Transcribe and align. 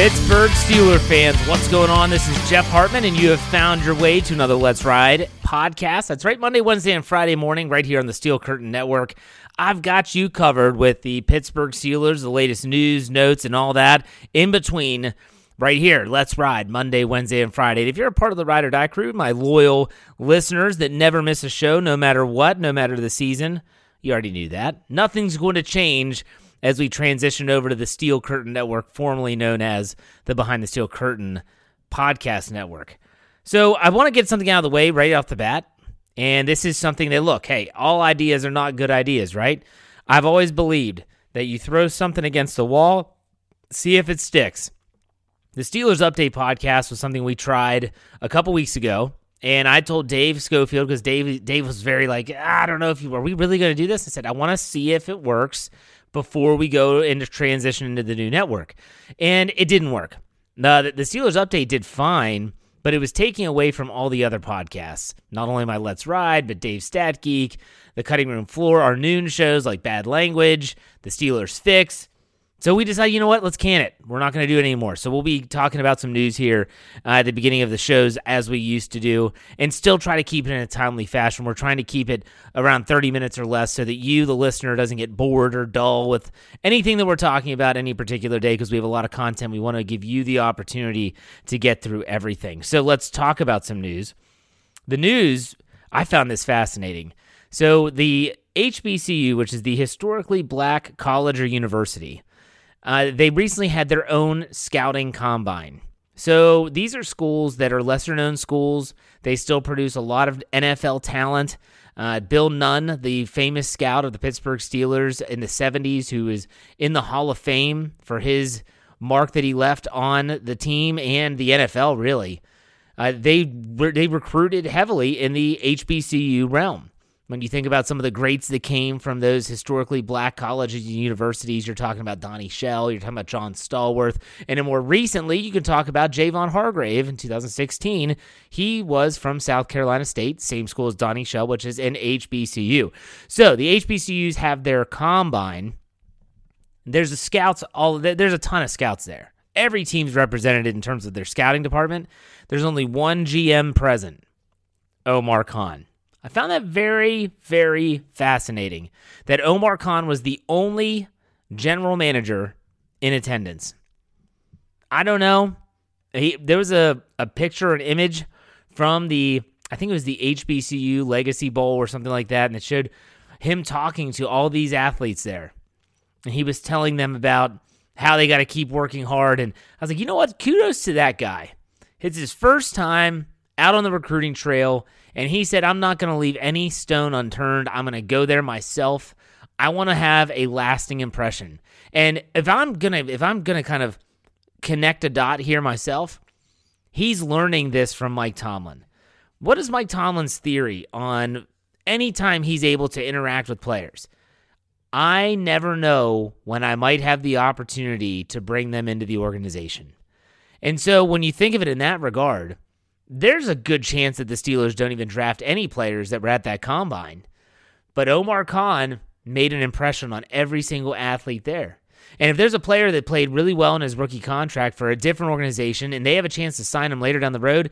Pittsburgh 0.00 0.50
Steeler 0.52 0.98
fans, 0.98 1.36
what's 1.46 1.68
going 1.68 1.90
on? 1.90 2.08
This 2.08 2.26
is 2.26 2.48
Jeff 2.48 2.66
Hartman, 2.70 3.04
and 3.04 3.14
you 3.14 3.28
have 3.28 3.38
found 3.38 3.84
your 3.84 3.94
way 3.94 4.22
to 4.22 4.32
another 4.32 4.54
Let's 4.54 4.82
Ride 4.82 5.28
podcast. 5.44 6.06
That's 6.06 6.24
right, 6.24 6.40
Monday, 6.40 6.62
Wednesday, 6.62 6.92
and 6.92 7.04
Friday 7.04 7.36
morning, 7.36 7.68
right 7.68 7.84
here 7.84 8.00
on 8.00 8.06
the 8.06 8.14
Steel 8.14 8.38
Curtain 8.38 8.70
Network. 8.70 9.12
I've 9.58 9.82
got 9.82 10.14
you 10.14 10.30
covered 10.30 10.78
with 10.78 11.02
the 11.02 11.20
Pittsburgh 11.20 11.72
Steelers, 11.72 12.22
the 12.22 12.30
latest 12.30 12.66
news, 12.66 13.10
notes, 13.10 13.44
and 13.44 13.54
all 13.54 13.74
that 13.74 14.06
in 14.32 14.50
between 14.50 15.12
right 15.58 15.76
here. 15.76 16.06
Let's 16.06 16.38
ride 16.38 16.70
Monday, 16.70 17.04
Wednesday, 17.04 17.42
and 17.42 17.52
Friday. 17.52 17.86
If 17.86 17.98
you're 17.98 18.06
a 18.06 18.12
part 18.12 18.32
of 18.32 18.38
the 18.38 18.46
Ride 18.46 18.64
or 18.64 18.70
Die 18.70 18.86
crew, 18.86 19.12
my 19.12 19.32
loyal 19.32 19.90
listeners 20.18 20.78
that 20.78 20.90
never 20.90 21.20
miss 21.20 21.44
a 21.44 21.50
show, 21.50 21.78
no 21.78 21.98
matter 21.98 22.24
what, 22.24 22.58
no 22.58 22.72
matter 22.72 22.96
the 22.96 23.10
season, 23.10 23.60
you 24.00 24.12
already 24.14 24.30
knew 24.30 24.48
that. 24.48 24.80
Nothing's 24.88 25.36
going 25.36 25.56
to 25.56 25.62
change 25.62 26.24
as 26.62 26.78
we 26.78 26.88
transition 26.88 27.50
over 27.50 27.68
to 27.68 27.74
the 27.74 27.86
Steel 27.86 28.20
Curtain 28.20 28.52
Network, 28.52 28.94
formerly 28.94 29.36
known 29.36 29.62
as 29.62 29.96
the 30.24 30.34
Behind 30.34 30.62
the 30.62 30.66
Steel 30.66 30.88
Curtain 30.88 31.42
Podcast 31.90 32.52
Network. 32.52 32.98
So 33.44 33.74
I 33.74 33.88
want 33.88 34.06
to 34.06 34.12
get 34.12 34.28
something 34.28 34.48
out 34.50 34.58
of 34.58 34.70
the 34.70 34.74
way 34.74 34.90
right 34.90 35.12
off 35.12 35.26
the 35.26 35.36
bat. 35.36 35.66
And 36.16 36.46
this 36.46 36.64
is 36.64 36.76
something 36.76 37.10
that, 37.10 37.22
look, 37.22 37.46
hey, 37.46 37.70
all 37.74 38.02
ideas 38.02 38.44
are 38.44 38.50
not 38.50 38.76
good 38.76 38.90
ideas, 38.90 39.34
right? 39.34 39.62
I've 40.06 40.26
always 40.26 40.52
believed 40.52 41.04
that 41.32 41.44
you 41.44 41.58
throw 41.58 41.88
something 41.88 42.24
against 42.24 42.56
the 42.56 42.64
wall, 42.64 43.16
see 43.70 43.96
if 43.96 44.08
it 44.08 44.20
sticks. 44.20 44.70
The 45.52 45.62
Steelers 45.62 45.98
Update 45.98 46.32
podcast 46.32 46.90
was 46.90 47.00
something 47.00 47.24
we 47.24 47.34
tried 47.34 47.92
a 48.20 48.28
couple 48.28 48.52
weeks 48.52 48.76
ago. 48.76 49.14
And 49.42 49.66
I 49.66 49.80
told 49.80 50.06
Dave 50.06 50.42
Schofield 50.42 50.88
because 50.88 51.00
Dave 51.00 51.44
Dave 51.44 51.66
was 51.66 51.80
very 51.80 52.06
like, 52.06 52.30
I 52.30 52.66
don't 52.66 52.78
know 52.78 52.90
if 52.90 53.00
you 53.00 53.14
are 53.14 53.22
we 53.22 53.32
really 53.32 53.56
going 53.56 53.74
to 53.74 53.82
do 53.82 53.86
this. 53.86 54.06
I 54.06 54.10
said 54.10 54.26
I 54.26 54.32
want 54.32 54.50
to 54.50 54.56
see 54.58 54.92
if 54.92 55.08
it 55.08 55.22
works 55.22 55.70
before 56.12 56.56
we 56.56 56.68
go 56.68 57.00
into 57.00 57.26
transition 57.26 57.86
into 57.86 58.02
the 58.02 58.14
new 58.14 58.30
network, 58.30 58.74
and 59.18 59.52
it 59.56 59.68
didn't 59.68 59.92
work. 59.92 60.16
The 60.56 60.92
the 60.94 61.04
Steelers 61.04 61.42
update 61.42 61.68
did 61.68 61.86
fine, 61.86 62.52
but 62.82 62.92
it 62.92 62.98
was 62.98 63.12
taking 63.12 63.46
away 63.46 63.70
from 63.70 63.90
all 63.90 64.10
the 64.10 64.24
other 64.24 64.38
podcasts. 64.40 65.14
Not 65.30 65.48
only 65.48 65.64
my 65.64 65.78
Let's 65.78 66.06
Ride, 66.06 66.46
but 66.46 66.60
Dave 66.60 66.82
Stat 66.82 67.22
Geek, 67.22 67.56
the 67.94 68.02
Cutting 68.02 68.28
Room 68.28 68.46
Floor, 68.46 68.82
our 68.82 68.96
noon 68.96 69.28
shows 69.28 69.64
like 69.64 69.82
Bad 69.82 70.06
Language, 70.06 70.76
the 71.02 71.10
Steelers 71.10 71.58
Fix. 71.58 72.09
So 72.60 72.74
we 72.74 72.84
decided, 72.84 73.14
you 73.14 73.20
know 73.20 73.26
what, 73.26 73.42
let's 73.42 73.56
can 73.56 73.80
it. 73.80 73.94
We're 74.06 74.18
not 74.18 74.34
going 74.34 74.46
to 74.46 74.52
do 74.52 74.58
it 74.58 74.60
anymore. 74.60 74.94
So 74.94 75.10
we'll 75.10 75.22
be 75.22 75.40
talking 75.40 75.80
about 75.80 75.98
some 75.98 76.12
news 76.12 76.36
here 76.36 76.68
uh, 77.06 77.20
at 77.20 77.22
the 77.22 77.32
beginning 77.32 77.62
of 77.62 77.70
the 77.70 77.78
shows 77.78 78.18
as 78.26 78.50
we 78.50 78.58
used 78.58 78.92
to 78.92 79.00
do 79.00 79.32
and 79.58 79.72
still 79.72 79.96
try 79.96 80.16
to 80.16 80.22
keep 80.22 80.46
it 80.46 80.52
in 80.52 80.60
a 80.60 80.66
timely 80.66 81.06
fashion. 81.06 81.46
We're 81.46 81.54
trying 81.54 81.78
to 81.78 81.82
keep 81.82 82.10
it 82.10 82.26
around 82.54 82.86
30 82.86 83.12
minutes 83.12 83.38
or 83.38 83.46
less 83.46 83.72
so 83.72 83.82
that 83.82 83.94
you, 83.94 84.26
the 84.26 84.36
listener, 84.36 84.76
doesn't 84.76 84.98
get 84.98 85.16
bored 85.16 85.54
or 85.54 85.64
dull 85.64 86.10
with 86.10 86.30
anything 86.62 86.98
that 86.98 87.06
we're 87.06 87.16
talking 87.16 87.54
about 87.54 87.78
any 87.78 87.94
particular 87.94 88.38
day 88.38 88.52
because 88.52 88.70
we 88.70 88.76
have 88.76 88.84
a 88.84 88.88
lot 88.88 89.06
of 89.06 89.10
content. 89.10 89.52
We 89.52 89.58
want 89.58 89.78
to 89.78 89.84
give 89.84 90.04
you 90.04 90.22
the 90.22 90.40
opportunity 90.40 91.16
to 91.46 91.58
get 91.58 91.80
through 91.80 92.02
everything. 92.02 92.62
So 92.62 92.82
let's 92.82 93.08
talk 93.08 93.40
about 93.40 93.64
some 93.64 93.80
news. 93.80 94.14
The 94.86 94.98
news, 94.98 95.56
I 95.90 96.04
found 96.04 96.30
this 96.30 96.44
fascinating. 96.44 97.14
So 97.48 97.88
the 97.88 98.36
HBCU, 98.54 99.34
which 99.34 99.54
is 99.54 99.62
the 99.62 99.76
historically 99.76 100.42
black 100.42 100.98
college 100.98 101.40
or 101.40 101.46
university, 101.46 102.22
uh, 102.82 103.10
they 103.12 103.30
recently 103.30 103.68
had 103.68 103.88
their 103.88 104.10
own 104.10 104.46
scouting 104.50 105.12
combine. 105.12 105.80
So 106.14 106.68
these 106.68 106.94
are 106.94 107.02
schools 107.02 107.56
that 107.56 107.72
are 107.72 107.82
lesser 107.82 108.14
known 108.14 108.36
schools. 108.36 108.94
They 109.22 109.36
still 109.36 109.60
produce 109.60 109.96
a 109.96 110.00
lot 110.00 110.28
of 110.28 110.42
NFL 110.52 111.02
talent. 111.02 111.56
Uh, 111.96 112.20
Bill 112.20 112.50
Nunn, 112.50 112.98
the 113.00 113.24
famous 113.26 113.68
scout 113.68 114.04
of 114.04 114.12
the 114.12 114.18
Pittsburgh 114.18 114.60
Steelers 114.60 115.20
in 115.22 115.40
the 115.40 115.46
70s, 115.46 116.10
who 116.10 116.28
is 116.28 116.46
in 116.78 116.92
the 116.92 117.02
Hall 117.02 117.30
of 117.30 117.38
Fame 117.38 117.94
for 118.02 118.20
his 118.20 118.62
mark 118.98 119.32
that 119.32 119.44
he 119.44 119.54
left 119.54 119.88
on 119.88 120.40
the 120.42 120.56
team 120.56 120.98
and 120.98 121.38
the 121.38 121.50
NFL, 121.50 121.98
really. 121.98 122.40
Uh, 122.98 123.12
they 123.16 123.44
they 123.44 124.06
recruited 124.06 124.66
heavily 124.66 125.18
in 125.18 125.32
the 125.32 125.58
HBCU 125.62 126.50
realm. 126.50 126.90
When 127.30 127.42
you 127.42 127.48
think 127.48 127.64
about 127.64 127.86
some 127.86 127.96
of 127.96 128.02
the 128.02 128.10
greats 128.10 128.48
that 128.48 128.64
came 128.64 128.98
from 128.98 129.20
those 129.20 129.46
historically 129.46 130.02
black 130.02 130.34
colleges 130.34 130.84
and 130.84 130.96
universities, 130.96 131.64
you're 131.64 131.76
talking 131.76 132.00
about 132.00 132.18
Donnie 132.18 132.48
Shell, 132.48 132.90
you're 132.90 132.98
talking 132.98 133.14
about 133.14 133.26
John 133.26 133.54
Stallworth, 133.54 134.16
and 134.48 134.58
then 134.58 134.66
more 134.66 134.80
recently, 134.80 135.38
you 135.38 135.52
can 135.52 135.62
talk 135.62 135.86
about 135.86 136.10
Javon 136.10 136.48
Hargrave 136.48 137.08
in 137.08 137.16
2016. 137.16 138.16
He 138.48 138.82
was 138.82 139.16
from 139.16 139.38
South 139.38 139.68
Carolina 139.68 140.04
State, 140.06 140.40
same 140.40 140.66
school 140.66 140.88
as 140.88 140.96
Donnie 140.96 141.22
Shell, 141.22 141.46
which 141.46 141.64
is 141.64 141.78
an 141.78 141.94
HBCU. 141.94 142.90
So 143.28 143.54
the 143.54 143.80
HBCUs 143.80 144.34
have 144.34 144.64
their 144.64 144.84
combine. 144.84 145.74
There's 146.84 147.12
a 147.12 147.16
scouts 147.16 147.62
all 147.72 148.00
there's 148.00 148.32
a 148.32 148.38
ton 148.38 148.64
of 148.64 148.72
scouts 148.72 149.04
there. 149.04 149.32
Every 149.54 149.84
team's 149.84 150.16
represented 150.16 150.66
in 150.66 150.80
terms 150.80 151.06
of 151.06 151.14
their 151.14 151.24
scouting 151.24 151.62
department. 151.62 152.08
There's 152.48 152.64
only 152.64 152.86
one 152.86 153.24
GM 153.24 153.72
present, 153.72 154.24
Omar 155.06 155.44
Khan. 155.44 155.86
I 156.22 156.28
found 156.28 156.50
that 156.50 156.64
very, 156.64 157.32
very 157.42 158.02
fascinating 158.12 158.90
that 159.26 159.40
Omar 159.40 159.76
Khan 159.76 160.06
was 160.06 160.22
the 160.22 160.40
only 160.48 161.08
general 161.54 161.96
manager 161.96 162.54
in 163.00 163.12
attendance. 163.12 163.74
I 164.90 165.02
don't 165.02 165.20
know. 165.20 165.56
He, 166.12 166.36
there 166.40 166.58
was 166.58 166.72
a, 166.72 167.02
a 167.18 167.26
picture, 167.26 167.74
an 167.74 167.80
image 167.80 168.24
from 168.74 169.08
the, 169.08 169.42
I 169.70 169.76
think 169.76 169.90
it 169.90 169.94
was 169.94 170.04
the 170.04 170.18
HBCU 170.20 171.06
Legacy 171.06 171.48
Bowl 171.48 171.76
or 171.76 171.86
something 171.86 172.10
like 172.10 172.28
that, 172.28 172.46
and 172.50 172.56
it 172.56 172.62
showed 172.62 172.90
him 173.38 173.62
talking 173.62 174.12
to 174.12 174.28
all 174.28 174.50
these 174.50 174.72
athletes 174.72 175.22
there. 175.22 175.52
And 176.24 176.34
he 176.34 176.44
was 176.44 176.60
telling 176.60 176.96
them 176.96 177.16
about 177.16 177.52
how 177.96 178.16
they 178.16 178.28
got 178.28 178.38
to 178.38 178.44
keep 178.44 178.68
working 178.68 179.04
hard. 179.04 179.40
And 179.40 179.52
I 179.80 179.84
was 179.84 179.90
like, 179.90 179.98
you 179.98 180.06
know 180.06 180.16
what? 180.16 180.38
Kudos 180.38 180.84
to 180.84 180.92
that 180.94 181.18
guy. 181.18 181.52
It's 182.00 182.18
his 182.18 182.32
first 182.32 182.74
time 182.74 183.26
out 183.56 183.74
on 183.74 183.84
the 183.84 183.90
recruiting 183.90 184.34
trail. 184.34 184.86
And 185.14 185.30
he 185.30 185.44
said, 185.44 185.64
I'm 185.64 185.80
not 185.80 185.98
going 185.98 186.12
to 186.12 186.18
leave 186.18 186.36
any 186.40 186.70
stone 186.70 187.14
unturned. 187.14 187.68
I'm 187.68 187.84
going 187.84 187.94
to 187.94 188.02
go 188.02 188.26
there 188.26 188.42
myself. 188.42 189.14
I 189.58 189.68
want 189.70 189.90
to 189.90 189.94
have 189.94 190.30
a 190.34 190.46
lasting 190.46 191.00
impression. 191.00 191.60
And 191.92 192.22
if 192.34 192.48
I'm 192.48 192.74
going 192.74 192.92
to, 192.92 193.12
if 193.12 193.22
I'm 193.22 193.42
going 193.42 193.62
to 193.62 193.68
kind 193.68 193.82
of 193.82 193.98
connect 194.62 195.04
a 195.04 195.10
dot 195.10 195.40
here 195.40 195.60
myself, 195.60 196.20
he's 196.90 197.22
learning 197.22 197.70
this 197.70 197.92
from 197.92 198.12
Mike 198.12 198.36
Tomlin. 198.36 198.84
What 199.38 199.58
is 199.58 199.70
Mike 199.70 199.88
Tomlin's 199.88 200.38
theory 200.38 200.86
on 200.92 201.46
anytime 201.86 202.42
he's 202.42 202.64
able 202.64 202.88
to 202.88 203.04
interact 203.04 203.48
with 203.48 203.60
players? 203.60 204.06
I 204.92 205.36
never 205.36 205.76
know 205.76 206.34
when 206.44 206.64
I 206.64 206.74
might 206.76 207.00
have 207.00 207.22
the 207.22 207.36
opportunity 207.36 208.24
to 208.24 208.40
bring 208.40 208.70
them 208.70 208.88
into 208.88 209.06
the 209.06 209.18
organization. 209.18 209.92
And 210.62 210.80
so 210.80 211.04
when 211.04 211.22
you 211.22 211.32
think 211.32 211.54
of 211.54 211.62
it 211.62 211.68
in 211.68 211.78
that 211.78 212.00
regard, 212.00 212.56
there's 213.12 213.48
a 213.48 213.56
good 213.56 213.82
chance 213.82 214.18
that 214.18 214.28
the 214.28 214.36
Steelers 214.36 214.76
don't 214.76 214.92
even 214.92 215.08
draft 215.08 215.42
any 215.44 215.66
players 215.66 216.10
that 216.10 216.22
were 216.22 216.28
at 216.28 216.44
that 216.44 216.62
combine. 216.62 217.26
But 217.92 218.08
Omar 218.08 218.44
Khan 218.44 219.00
made 219.24 219.52
an 219.52 219.62
impression 219.62 220.12
on 220.12 220.24
every 220.30 220.62
single 220.62 220.94
athlete 220.94 221.44
there. 221.44 221.78
And 222.20 222.30
if 222.30 222.36
there's 222.36 222.54
a 222.54 222.60
player 222.60 222.92
that 222.92 223.06
played 223.06 223.30
really 223.30 223.52
well 223.52 223.74
in 223.74 223.82
his 223.82 223.96
rookie 223.96 224.20
contract 224.20 224.78
for 224.78 224.90
a 224.90 224.96
different 224.96 225.32
organization 225.32 225.92
and 225.92 226.06
they 226.06 226.14
have 226.14 226.24
a 226.24 226.30
chance 226.30 226.56
to 226.56 226.64
sign 226.64 226.92
him 226.92 227.00
later 227.00 227.18
down 227.18 227.32
the 227.32 227.40
road, 227.40 227.70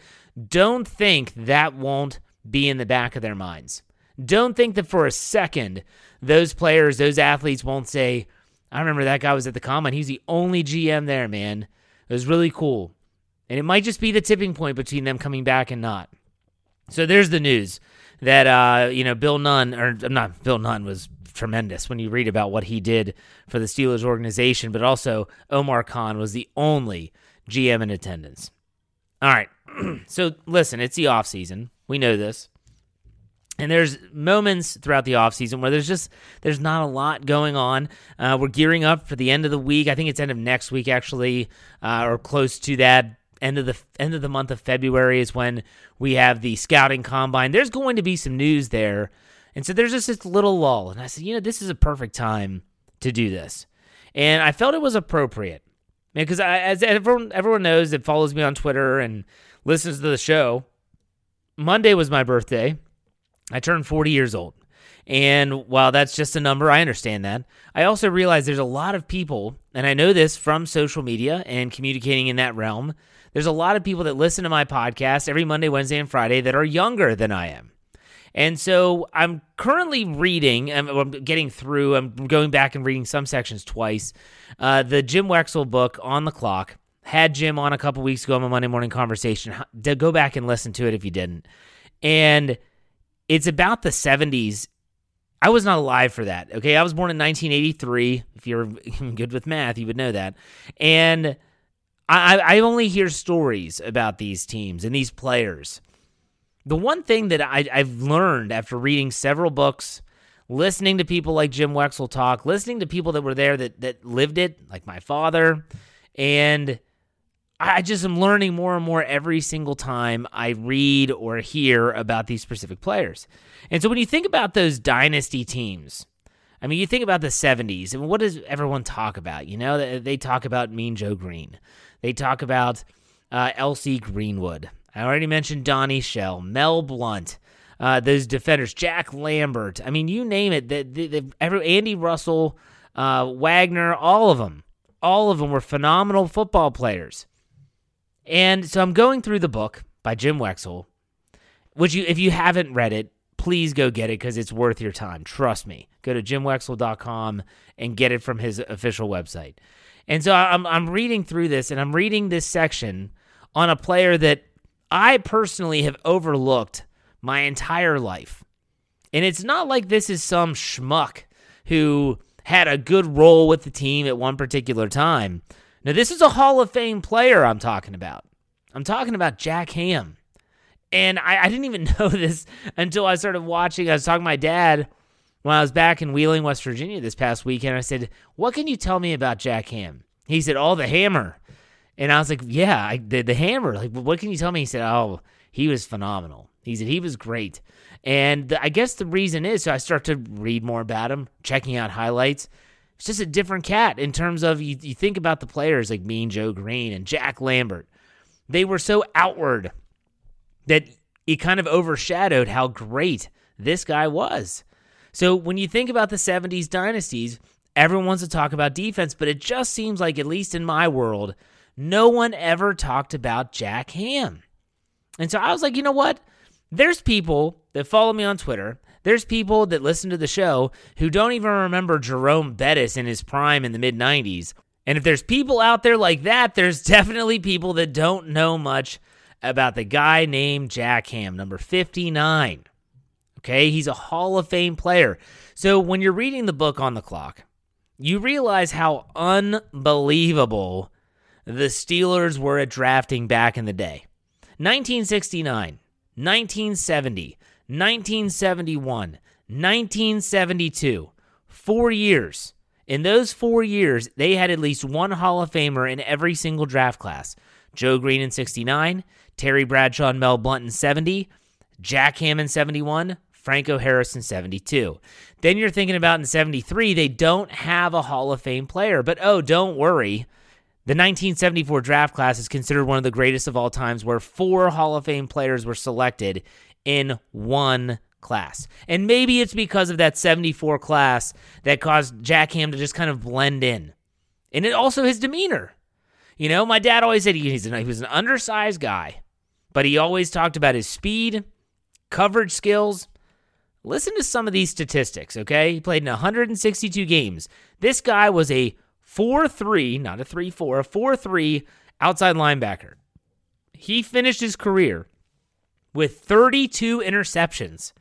don't 0.48 0.86
think 0.86 1.32
that 1.34 1.74
won't 1.74 2.18
be 2.48 2.68
in 2.68 2.78
the 2.78 2.86
back 2.86 3.14
of 3.14 3.22
their 3.22 3.34
minds. 3.34 3.82
Don't 4.22 4.56
think 4.56 4.74
that 4.74 4.88
for 4.88 5.06
a 5.06 5.12
second 5.12 5.84
those 6.20 6.52
players, 6.52 6.98
those 6.98 7.18
athletes 7.18 7.62
won't 7.62 7.88
say, 7.88 8.26
I 8.72 8.80
remember 8.80 9.04
that 9.04 9.20
guy 9.20 9.34
was 9.34 9.46
at 9.46 9.54
the 9.54 9.60
combine. 9.60 9.92
He's 9.92 10.08
the 10.08 10.20
only 10.26 10.64
GM 10.64 11.06
there, 11.06 11.28
man. 11.28 11.68
It 12.08 12.12
was 12.12 12.26
really 12.26 12.50
cool. 12.50 12.92
And 13.48 13.58
it 13.58 13.62
might 13.62 13.84
just 13.84 14.00
be 14.00 14.12
the 14.12 14.20
tipping 14.20 14.54
point 14.54 14.76
between 14.76 15.04
them 15.04 15.18
coming 15.18 15.44
back 15.44 15.70
and 15.70 15.80
not. 15.80 16.10
So 16.90 17.06
there's 17.06 17.30
the 17.30 17.40
news 17.40 17.80
that 18.20 18.46
uh, 18.46 18.88
you 18.88 19.04
know 19.04 19.14
Bill 19.14 19.38
Nunn 19.38 19.74
or 19.74 19.92
not 19.94 20.42
Bill 20.42 20.58
Nunn 20.58 20.84
was 20.84 21.08
tremendous 21.34 21.88
when 21.88 21.98
you 21.98 22.10
read 22.10 22.28
about 22.28 22.50
what 22.50 22.64
he 22.64 22.80
did 22.80 23.14
for 23.48 23.58
the 23.58 23.66
Steelers 23.66 24.04
organization, 24.04 24.72
but 24.72 24.82
also 24.82 25.28
Omar 25.50 25.84
Khan 25.84 26.18
was 26.18 26.32
the 26.32 26.48
only 26.56 27.12
GM 27.48 27.82
in 27.82 27.90
attendance. 27.90 28.50
All 29.22 29.32
right. 29.32 29.48
so 30.06 30.34
listen, 30.46 30.80
it's 30.80 30.96
the 30.96 31.06
off 31.06 31.26
season. 31.26 31.70
We 31.86 31.98
know 31.98 32.16
this. 32.16 32.48
And 33.60 33.70
there's 33.70 33.98
moments 34.12 34.78
throughout 34.80 35.04
the 35.04 35.14
offseason 35.14 35.60
where 35.60 35.70
there's 35.70 35.88
just 35.88 36.10
there's 36.42 36.60
not 36.60 36.82
a 36.82 36.86
lot 36.86 37.26
going 37.26 37.56
on. 37.56 37.88
Uh, 38.16 38.38
we're 38.40 38.48
gearing 38.48 38.84
up 38.84 39.08
for 39.08 39.16
the 39.16 39.32
end 39.32 39.44
of 39.44 39.50
the 39.50 39.58
week. 39.58 39.88
I 39.88 39.96
think 39.96 40.08
it's 40.08 40.20
end 40.20 40.30
of 40.30 40.36
next 40.36 40.70
week 40.70 40.86
actually, 40.86 41.48
uh, 41.82 42.04
or 42.06 42.18
close 42.18 42.60
to 42.60 42.76
that. 42.76 43.16
End 43.40 43.58
of 43.58 43.66
the 43.66 43.76
end 43.98 44.14
of 44.14 44.22
the 44.22 44.28
month 44.28 44.50
of 44.50 44.60
February 44.60 45.20
is 45.20 45.34
when 45.34 45.62
we 45.98 46.14
have 46.14 46.40
the 46.40 46.56
scouting 46.56 47.02
combine. 47.02 47.52
There's 47.52 47.70
going 47.70 47.96
to 47.96 48.02
be 48.02 48.16
some 48.16 48.36
news 48.36 48.70
there, 48.70 49.10
and 49.54 49.64
so 49.64 49.72
there's 49.72 49.92
just 49.92 50.08
this 50.08 50.24
little 50.24 50.58
lull. 50.58 50.90
And 50.90 51.00
I 51.00 51.06
said, 51.06 51.24
you 51.24 51.34
know, 51.34 51.40
this 51.40 51.62
is 51.62 51.70
a 51.70 51.74
perfect 51.74 52.14
time 52.14 52.62
to 53.00 53.12
do 53.12 53.30
this, 53.30 53.66
and 54.14 54.42
I 54.42 54.52
felt 54.52 54.74
it 54.74 54.82
was 54.82 54.94
appropriate 54.94 55.62
because 56.14 56.40
as 56.40 56.82
everyone 56.82 57.30
everyone 57.32 57.62
knows 57.62 57.92
that 57.92 58.04
follows 58.04 58.34
me 58.34 58.42
on 58.42 58.54
Twitter 58.54 58.98
and 58.98 59.24
listens 59.64 60.00
to 60.00 60.08
the 60.08 60.18
show, 60.18 60.64
Monday 61.56 61.94
was 61.94 62.10
my 62.10 62.24
birthday. 62.24 62.76
I 63.52 63.60
turned 63.60 63.86
40 63.86 64.10
years 64.10 64.34
old. 64.34 64.54
And 65.08 65.66
while 65.68 65.90
that's 65.90 66.14
just 66.14 66.36
a 66.36 66.40
number, 66.40 66.70
I 66.70 66.82
understand 66.82 67.24
that. 67.24 67.44
I 67.74 67.84
also 67.84 68.10
realize 68.10 68.44
there's 68.44 68.58
a 68.58 68.64
lot 68.64 68.94
of 68.94 69.08
people, 69.08 69.56
and 69.72 69.86
I 69.86 69.94
know 69.94 70.12
this 70.12 70.36
from 70.36 70.66
social 70.66 71.02
media 71.02 71.42
and 71.46 71.72
communicating 71.72 72.26
in 72.26 72.36
that 72.36 72.54
realm. 72.54 72.92
There's 73.32 73.46
a 73.46 73.52
lot 73.52 73.76
of 73.76 73.84
people 73.84 74.04
that 74.04 74.14
listen 74.14 74.44
to 74.44 74.50
my 74.50 74.64
podcast 74.64 75.28
every 75.28 75.44
Monday, 75.44 75.68
Wednesday, 75.68 75.98
and 75.98 76.10
Friday 76.10 76.40
that 76.40 76.54
are 76.54 76.64
younger 76.64 77.14
than 77.14 77.32
I 77.32 77.48
am. 77.48 77.72
And 78.34 78.58
so 78.58 79.08
I'm 79.12 79.42
currently 79.56 80.04
reading, 80.04 80.72
I'm, 80.72 81.10
getting 81.10 81.50
through, 81.50 81.96
I'm 81.96 82.10
going 82.10 82.50
back 82.50 82.74
and 82.74 82.84
reading 82.84 83.04
some 83.04 83.26
sections 83.26 83.64
twice. 83.64 84.12
Uh, 84.58 84.82
the 84.82 85.02
Jim 85.02 85.26
Wexell 85.26 85.68
book, 85.68 85.98
On 86.02 86.24
the 86.24 86.30
Clock. 86.30 86.76
Had 87.02 87.34
Jim 87.34 87.58
on 87.58 87.72
a 87.72 87.78
couple 87.78 88.02
weeks 88.02 88.24
ago 88.24 88.34
on 88.34 88.42
my 88.42 88.48
Monday 88.48 88.68
morning 88.68 88.90
conversation. 88.90 89.54
Go 89.80 90.12
back 90.12 90.36
and 90.36 90.46
listen 90.46 90.74
to 90.74 90.86
it 90.86 90.92
if 90.92 91.06
you 91.06 91.10
didn't. 91.10 91.48
And 92.02 92.58
it's 93.28 93.46
about 93.46 93.80
the 93.80 93.88
70s. 93.88 94.68
I 95.40 95.48
was 95.48 95.64
not 95.64 95.78
alive 95.78 96.12
for 96.12 96.26
that. 96.26 96.52
Okay. 96.56 96.76
I 96.76 96.82
was 96.82 96.92
born 96.92 97.10
in 97.10 97.16
1983. 97.16 98.24
If 98.36 98.46
you're 98.46 98.66
good 99.14 99.32
with 99.32 99.46
math, 99.46 99.78
you 99.78 99.86
would 99.86 99.96
know 99.96 100.12
that. 100.12 100.34
And 100.76 101.36
I, 102.08 102.38
I 102.38 102.58
only 102.60 102.88
hear 102.88 103.08
stories 103.10 103.80
about 103.84 104.18
these 104.18 104.46
teams 104.46 104.84
and 104.84 104.94
these 104.94 105.10
players. 105.10 105.80
The 106.64 106.76
one 106.76 107.02
thing 107.02 107.28
that 107.28 107.40
I, 107.40 107.68
I've 107.72 108.00
learned 108.00 108.52
after 108.52 108.78
reading 108.78 109.10
several 109.10 109.50
books, 109.50 110.00
listening 110.48 110.98
to 110.98 111.04
people 111.04 111.34
like 111.34 111.50
Jim 111.50 111.72
Wexell 111.72 112.10
talk, 112.10 112.46
listening 112.46 112.80
to 112.80 112.86
people 112.86 113.12
that 113.12 113.22
were 113.22 113.34
there 113.34 113.56
that, 113.56 113.80
that 113.80 114.04
lived 114.04 114.38
it, 114.38 114.70
like 114.70 114.86
my 114.86 115.00
father, 115.00 115.66
and 116.14 116.78
I 117.60 117.82
just 117.82 118.04
am 118.04 118.20
learning 118.20 118.54
more 118.54 118.76
and 118.76 118.84
more 118.84 119.02
every 119.02 119.40
single 119.40 119.74
time 119.74 120.26
I 120.32 120.50
read 120.50 121.10
or 121.10 121.38
hear 121.38 121.90
about 121.90 122.26
these 122.28 122.40
specific 122.40 122.80
players. 122.80 123.26
And 123.70 123.82
so 123.82 123.88
when 123.88 123.98
you 123.98 124.06
think 124.06 124.26
about 124.26 124.54
those 124.54 124.78
dynasty 124.78 125.44
teams, 125.44 126.06
I 126.62 126.66
mean, 126.66 126.78
you 126.78 126.86
think 126.86 127.02
about 127.02 127.20
the 127.20 127.28
70s, 127.28 127.94
and 127.94 128.08
what 128.08 128.20
does 128.20 128.38
everyone 128.46 128.84
talk 128.84 129.16
about? 129.16 129.46
You 129.46 129.56
know, 129.56 129.98
they 129.98 130.16
talk 130.16 130.44
about 130.44 130.72
Mean 130.72 130.96
Joe 130.96 131.14
Greene, 131.14 131.58
they 132.00 132.12
talk 132.12 132.42
about 132.42 132.84
uh, 133.30 133.52
L.C. 133.56 133.98
Greenwood. 133.98 134.70
I 134.94 135.02
already 135.02 135.26
mentioned 135.26 135.64
Donnie 135.64 136.00
Shell, 136.00 136.40
Mel 136.40 136.82
Blount, 136.82 137.38
uh, 137.80 138.00
those 138.00 138.26
defenders, 138.26 138.74
Jack 138.74 139.12
Lambert. 139.12 139.80
I 139.84 139.90
mean, 139.90 140.08
you 140.08 140.24
name 140.24 140.52
it. 140.52 140.68
The, 140.68 140.82
the, 140.82 141.06
the, 141.06 141.32
every, 141.40 141.66
Andy 141.66 141.94
Russell, 141.94 142.58
uh, 142.96 143.30
Wagner, 143.34 143.94
all 143.94 144.30
of 144.30 144.38
them, 144.38 144.64
all 145.02 145.30
of 145.30 145.38
them 145.38 145.50
were 145.50 145.60
phenomenal 145.60 146.26
football 146.26 146.70
players. 146.70 147.26
And 148.26 148.68
so 148.68 148.82
I'm 148.82 148.92
going 148.92 149.22
through 149.22 149.38
the 149.38 149.48
book 149.48 149.84
by 150.02 150.14
Jim 150.14 150.38
Wexell, 150.38 150.86
which 151.74 151.94
you 151.94 152.04
if 152.06 152.18
you 152.18 152.30
haven't 152.30 152.74
read 152.74 152.92
it, 152.92 153.12
please 153.36 153.72
go 153.72 153.90
get 153.90 154.10
it 154.10 154.18
because 154.18 154.36
it's 154.36 154.52
worth 154.52 154.80
your 154.80 154.92
time. 154.92 155.24
Trust 155.24 155.66
me. 155.66 155.88
Go 156.02 156.12
to 156.12 156.22
jimwexell.com 156.22 157.42
and 157.78 157.96
get 157.96 158.12
it 158.12 158.22
from 158.22 158.38
his 158.38 158.58
official 158.68 159.08
website. 159.08 159.54
And 160.08 160.24
so 160.24 160.32
I'm 160.32 160.66
I'm 160.66 160.88
reading 160.88 161.22
through 161.22 161.48
this 161.48 161.70
and 161.70 161.78
I'm 161.78 161.94
reading 161.94 162.28
this 162.28 162.46
section 162.46 163.12
on 163.54 163.70
a 163.70 163.76
player 163.76 164.16
that 164.18 164.44
I 164.90 165.18
personally 165.18 165.82
have 165.82 165.96
overlooked 166.04 166.84
my 167.20 167.40
entire 167.40 168.00
life. 168.00 168.42
And 169.12 169.24
it's 169.24 169.44
not 169.44 169.68
like 169.68 169.88
this 169.88 170.10
is 170.10 170.22
some 170.22 170.54
schmuck 170.54 171.24
who 171.66 172.18
had 172.44 172.66
a 172.66 172.78
good 172.78 173.04
role 173.04 173.46
with 173.46 173.62
the 173.62 173.70
team 173.70 174.06
at 174.06 174.16
one 174.16 174.36
particular 174.36 174.88
time. 174.88 175.42
Now, 175.84 175.92
this 175.92 176.10
is 176.10 176.20
a 176.20 176.30
Hall 176.30 176.60
of 176.60 176.70
Fame 176.70 177.02
player 177.02 177.44
I'm 177.44 177.58
talking 177.58 177.94
about. 177.94 178.24
I'm 178.74 178.84
talking 178.84 179.14
about 179.14 179.38
Jack 179.38 179.70
Ham. 179.70 180.16
And 180.90 181.18
I, 181.18 181.44
I, 181.44 181.48
didn't 181.48 181.66
even 181.66 181.88
know 181.98 182.08
this 182.08 182.46
until 182.76 183.04
I 183.04 183.16
started 183.16 183.42
watching. 183.42 183.90
I 183.90 183.94
was 183.94 184.04
talking 184.04 184.20
to 184.20 184.24
my 184.24 184.36
dad 184.36 184.88
when 185.42 185.54
I 185.54 185.60
was 185.60 185.72
back 185.72 186.02
in 186.02 186.12
Wheeling, 186.12 186.42
West 186.42 186.62
Virginia 186.62 187.00
this 187.00 187.14
past 187.14 187.44
weekend. 187.44 187.76
I 187.76 187.80
said, 187.80 188.10
What 188.36 188.54
can 188.54 188.66
you 188.66 188.76
tell 188.76 189.00
me 189.00 189.12
about 189.12 189.38
Jack 189.38 189.68
Ham? 189.68 190.04
He 190.24 190.40
said, 190.40 190.56
Oh, 190.56 190.74
the 190.74 190.86
hammer. 190.86 191.38
And 191.96 192.12
I 192.12 192.18
was 192.18 192.30
like, 192.30 192.42
Yeah, 192.44 192.84
I, 192.84 192.98
the, 192.98 193.22
the 193.22 193.34
hammer. 193.34 193.74
Like, 193.74 193.92
what 193.92 194.18
can 194.18 194.30
you 194.30 194.36
tell 194.36 194.52
me? 194.52 194.60
He 194.60 194.66
said, 194.66 194.82
Oh, 194.82 195.20
he 195.50 195.68
was 195.68 195.86
phenomenal. 195.86 196.50
He 196.62 196.76
said, 196.76 196.86
He 196.86 197.00
was 197.00 197.16
great. 197.16 197.60
And 198.04 198.48
the, 198.48 198.62
I 198.62 198.68
guess 198.68 198.94
the 198.94 199.06
reason 199.06 199.44
is 199.44 199.64
so 199.64 199.72
I 199.72 199.78
start 199.78 200.04
to 200.04 200.16
read 200.16 200.62
more 200.62 200.80
about 200.80 201.10
him, 201.10 201.28
checking 201.42 201.76
out 201.76 201.90
highlights. 201.90 202.48
It's 202.96 203.06
just 203.06 203.20
a 203.20 203.26
different 203.26 203.64
cat 203.64 203.98
in 203.98 204.12
terms 204.12 204.42
of 204.42 204.60
you, 204.60 204.76
you 204.80 204.94
think 204.94 205.16
about 205.16 205.40
the 205.40 205.46
players 205.46 205.88
like 205.88 206.02
Mean 206.02 206.30
Joe 206.30 206.52
Greene 206.52 206.92
and 206.92 207.06
Jack 207.06 207.40
Lambert. 207.40 207.88
They 208.48 208.64
were 208.64 208.78
so 208.78 209.04
outward 209.14 209.72
that 210.66 210.84
it 211.26 211.36
kind 211.36 211.60
of 211.60 211.66
overshadowed 211.66 212.48
how 212.48 212.68
great 212.68 213.28
this 213.58 213.84
guy 213.84 214.08
was. 214.08 214.64
So 215.18 215.34
when 215.34 215.56
you 215.56 215.66
think 215.66 215.90
about 215.90 216.10
the 216.10 216.16
70s 216.16 216.68
dynasties, 216.68 217.40
everyone 217.74 218.06
wants 218.06 218.22
to 218.22 218.28
talk 218.28 218.52
about 218.52 218.72
defense, 218.72 219.14
but 219.14 219.26
it 219.26 219.40
just 219.40 219.72
seems 219.72 220.00
like, 220.00 220.16
at 220.16 220.26
least 220.26 220.54
in 220.54 220.64
my 220.64 220.86
world, 220.86 221.34
no 221.76 222.08
one 222.08 222.34
ever 222.34 222.72
talked 222.72 223.14
about 223.14 223.50
Jack 223.50 223.90
Ham. 223.90 224.44
And 225.18 225.28
so 225.28 225.40
I 225.40 225.50
was 225.50 225.60
like, 225.60 225.76
you 225.76 225.82
know 225.82 225.90
what? 225.90 226.20
There's 226.70 227.00
people 227.00 227.62
that 227.72 227.88
follow 227.88 228.12
me 228.12 228.22
on 228.22 228.36
Twitter 228.36 228.78
there's 229.08 229.24
people 229.24 229.64
that 229.64 229.80
listen 229.80 230.10
to 230.10 230.18
the 230.18 230.26
show 230.26 230.70
who 230.98 231.08
don't 231.08 231.32
even 231.32 231.50
remember 231.50 231.98
Jerome 231.98 232.52
Bettis 232.52 232.96
in 232.96 233.06
his 233.06 233.22
prime 233.22 233.64
in 233.64 233.72
the 233.72 233.78
mid 233.78 233.96
90s. 233.96 234.52
And 234.86 234.98
if 234.98 235.04
there's 235.04 235.22
people 235.22 235.60
out 235.60 235.82
there 235.82 235.96
like 235.96 236.24
that, 236.24 236.54
there's 236.54 236.82
definitely 236.96 237.38
people 237.38 237.72
that 237.74 237.94
don't 237.94 238.28
know 238.28 238.58
much 238.58 238.98
about 239.42 239.76
the 239.76 239.84
guy 239.84 240.26
named 240.26 240.70
Jack 240.70 241.06
Ham, 241.06 241.36
number 241.36 241.56
59. 241.56 242.64
Okay, 243.48 243.70
he's 243.70 243.86
a 243.86 243.94
Hall 243.94 244.36
of 244.36 244.46
Fame 244.46 244.76
player. 244.76 245.16
So 245.54 245.80
when 245.80 246.02
you're 246.02 246.12
reading 246.12 246.44
the 246.44 246.52
book 246.52 246.78
on 246.78 246.92
the 246.92 247.00
clock, 247.00 247.44
you 247.96 248.18
realize 248.18 248.72
how 248.72 249.06
unbelievable 249.16 250.92
the 251.46 251.70
Steelers 251.70 252.38
were 252.38 252.58
at 252.58 252.68
drafting 252.68 253.26
back 253.26 253.56
in 253.56 253.64
the 253.64 253.72
day. 253.72 254.04
1969, 254.58 255.78
1970, 256.14 257.38
1971, 257.68 259.18
1972, 259.48 261.10
four 261.46 261.90
years. 261.90 262.52
In 262.86 263.02
those 263.02 263.32
four 263.32 263.62
years, 263.62 264.10
they 264.18 264.36
had 264.36 264.50
at 264.50 264.58
least 264.58 264.84
one 264.84 265.12
Hall 265.12 265.40
of 265.40 265.50
Famer 265.50 265.90
in 265.90 266.00
every 266.00 266.34
single 266.34 266.66
draft 266.66 266.98
class. 266.98 267.34
Joe 267.74 267.96
Greene 267.96 268.20
in 268.20 268.30
69, 268.30 269.04
Terry 269.38 269.64
Bradshaw 269.64 270.10
and 270.10 270.20
Mel 270.20 270.36
Blount 270.36 270.64
in 270.64 270.70
70, 270.70 271.30
Jack 271.80 272.18
Ham 272.18 272.38
in 272.38 272.48
71, 272.48 273.16
Franco 273.48 273.78
Harris 273.78 274.14
in 274.14 274.20
72. 274.20 275.00
Then 275.40 275.56
you're 275.56 275.70
thinking 275.70 275.96
about 275.96 276.20
in 276.20 276.26
73, 276.26 276.92
they 276.92 277.08
don't 277.08 277.50
have 277.50 277.94
a 277.94 278.02
Hall 278.02 278.30
of 278.30 278.42
Fame 278.42 278.66
player. 278.66 279.02
But 279.02 279.16
oh, 279.22 279.40
don't 279.40 279.78
worry. 279.78 280.26
The 280.84 280.92
1974 280.92 281.80
draft 281.80 282.14
class 282.14 282.38
is 282.38 282.46
considered 282.46 282.84
one 282.84 282.98
of 282.98 283.04
the 283.04 283.10
greatest 283.10 283.48
of 283.48 283.56
all 283.56 283.70
times, 283.70 284.04
where 284.04 284.20
four 284.20 284.68
Hall 284.68 284.96
of 284.96 285.06
Fame 285.06 285.28
players 285.28 285.64
were 285.64 285.74
selected 285.74 286.42
in 286.84 287.18
one 287.32 288.00
class. 288.20 288.68
And 288.86 289.06
maybe 289.06 289.40
it's 289.40 289.54
because 289.54 289.88
of 289.88 289.96
that 289.96 290.18
74 290.18 290.78
class 290.78 291.32
that 291.62 291.80
caused 291.80 292.22
Jack 292.22 292.52
Ham 292.52 292.70
to 292.72 292.76
just 292.76 292.94
kind 292.94 293.08
of 293.08 293.22
blend 293.22 293.64
in. 293.64 293.94
And 294.52 294.66
it 294.66 294.74
also 294.74 295.04
his 295.04 295.18
demeanor. 295.18 295.72
You 296.36 296.50
know, 296.50 296.66
my 296.66 296.80
dad 296.80 297.02
always 297.02 297.24
said 297.24 297.34
he, 297.34 297.48
he's 297.48 297.64
an, 297.64 297.72
he 297.72 297.84
was 297.84 298.02
an 298.02 298.08
undersized 298.08 298.78
guy, 298.78 299.22
but 299.72 299.86
he 299.86 299.96
always 299.96 300.30
talked 300.30 300.58
about 300.58 300.74
his 300.74 300.86
speed, 300.86 301.44
coverage 302.10 302.52
skills. 302.52 303.08
Listen 303.88 304.14
to 304.16 304.22
some 304.22 304.46
of 304.46 304.52
these 304.52 304.70
statistics, 304.70 305.36
okay? 305.36 305.72
He 305.74 305.80
played 305.80 306.02
in 306.02 306.08
162 306.08 307.06
games. 307.06 307.48
This 307.80 308.00
guy 308.00 308.28
was 308.28 308.50
a 308.50 308.76
4 309.00 309.48
3, 309.48 309.98
not 309.98 310.20
a 310.20 310.24
3 310.24 310.50
4, 310.50 310.80
a 310.80 310.84
4 310.84 311.16
3 311.16 311.66
outside 312.00 312.36
linebacker. 312.36 312.94
He 313.72 314.02
finished 314.02 314.40
his 314.40 314.56
career 314.56 315.08
with 315.94 316.20
32 316.20 317.00
interceptions. 317.00 317.92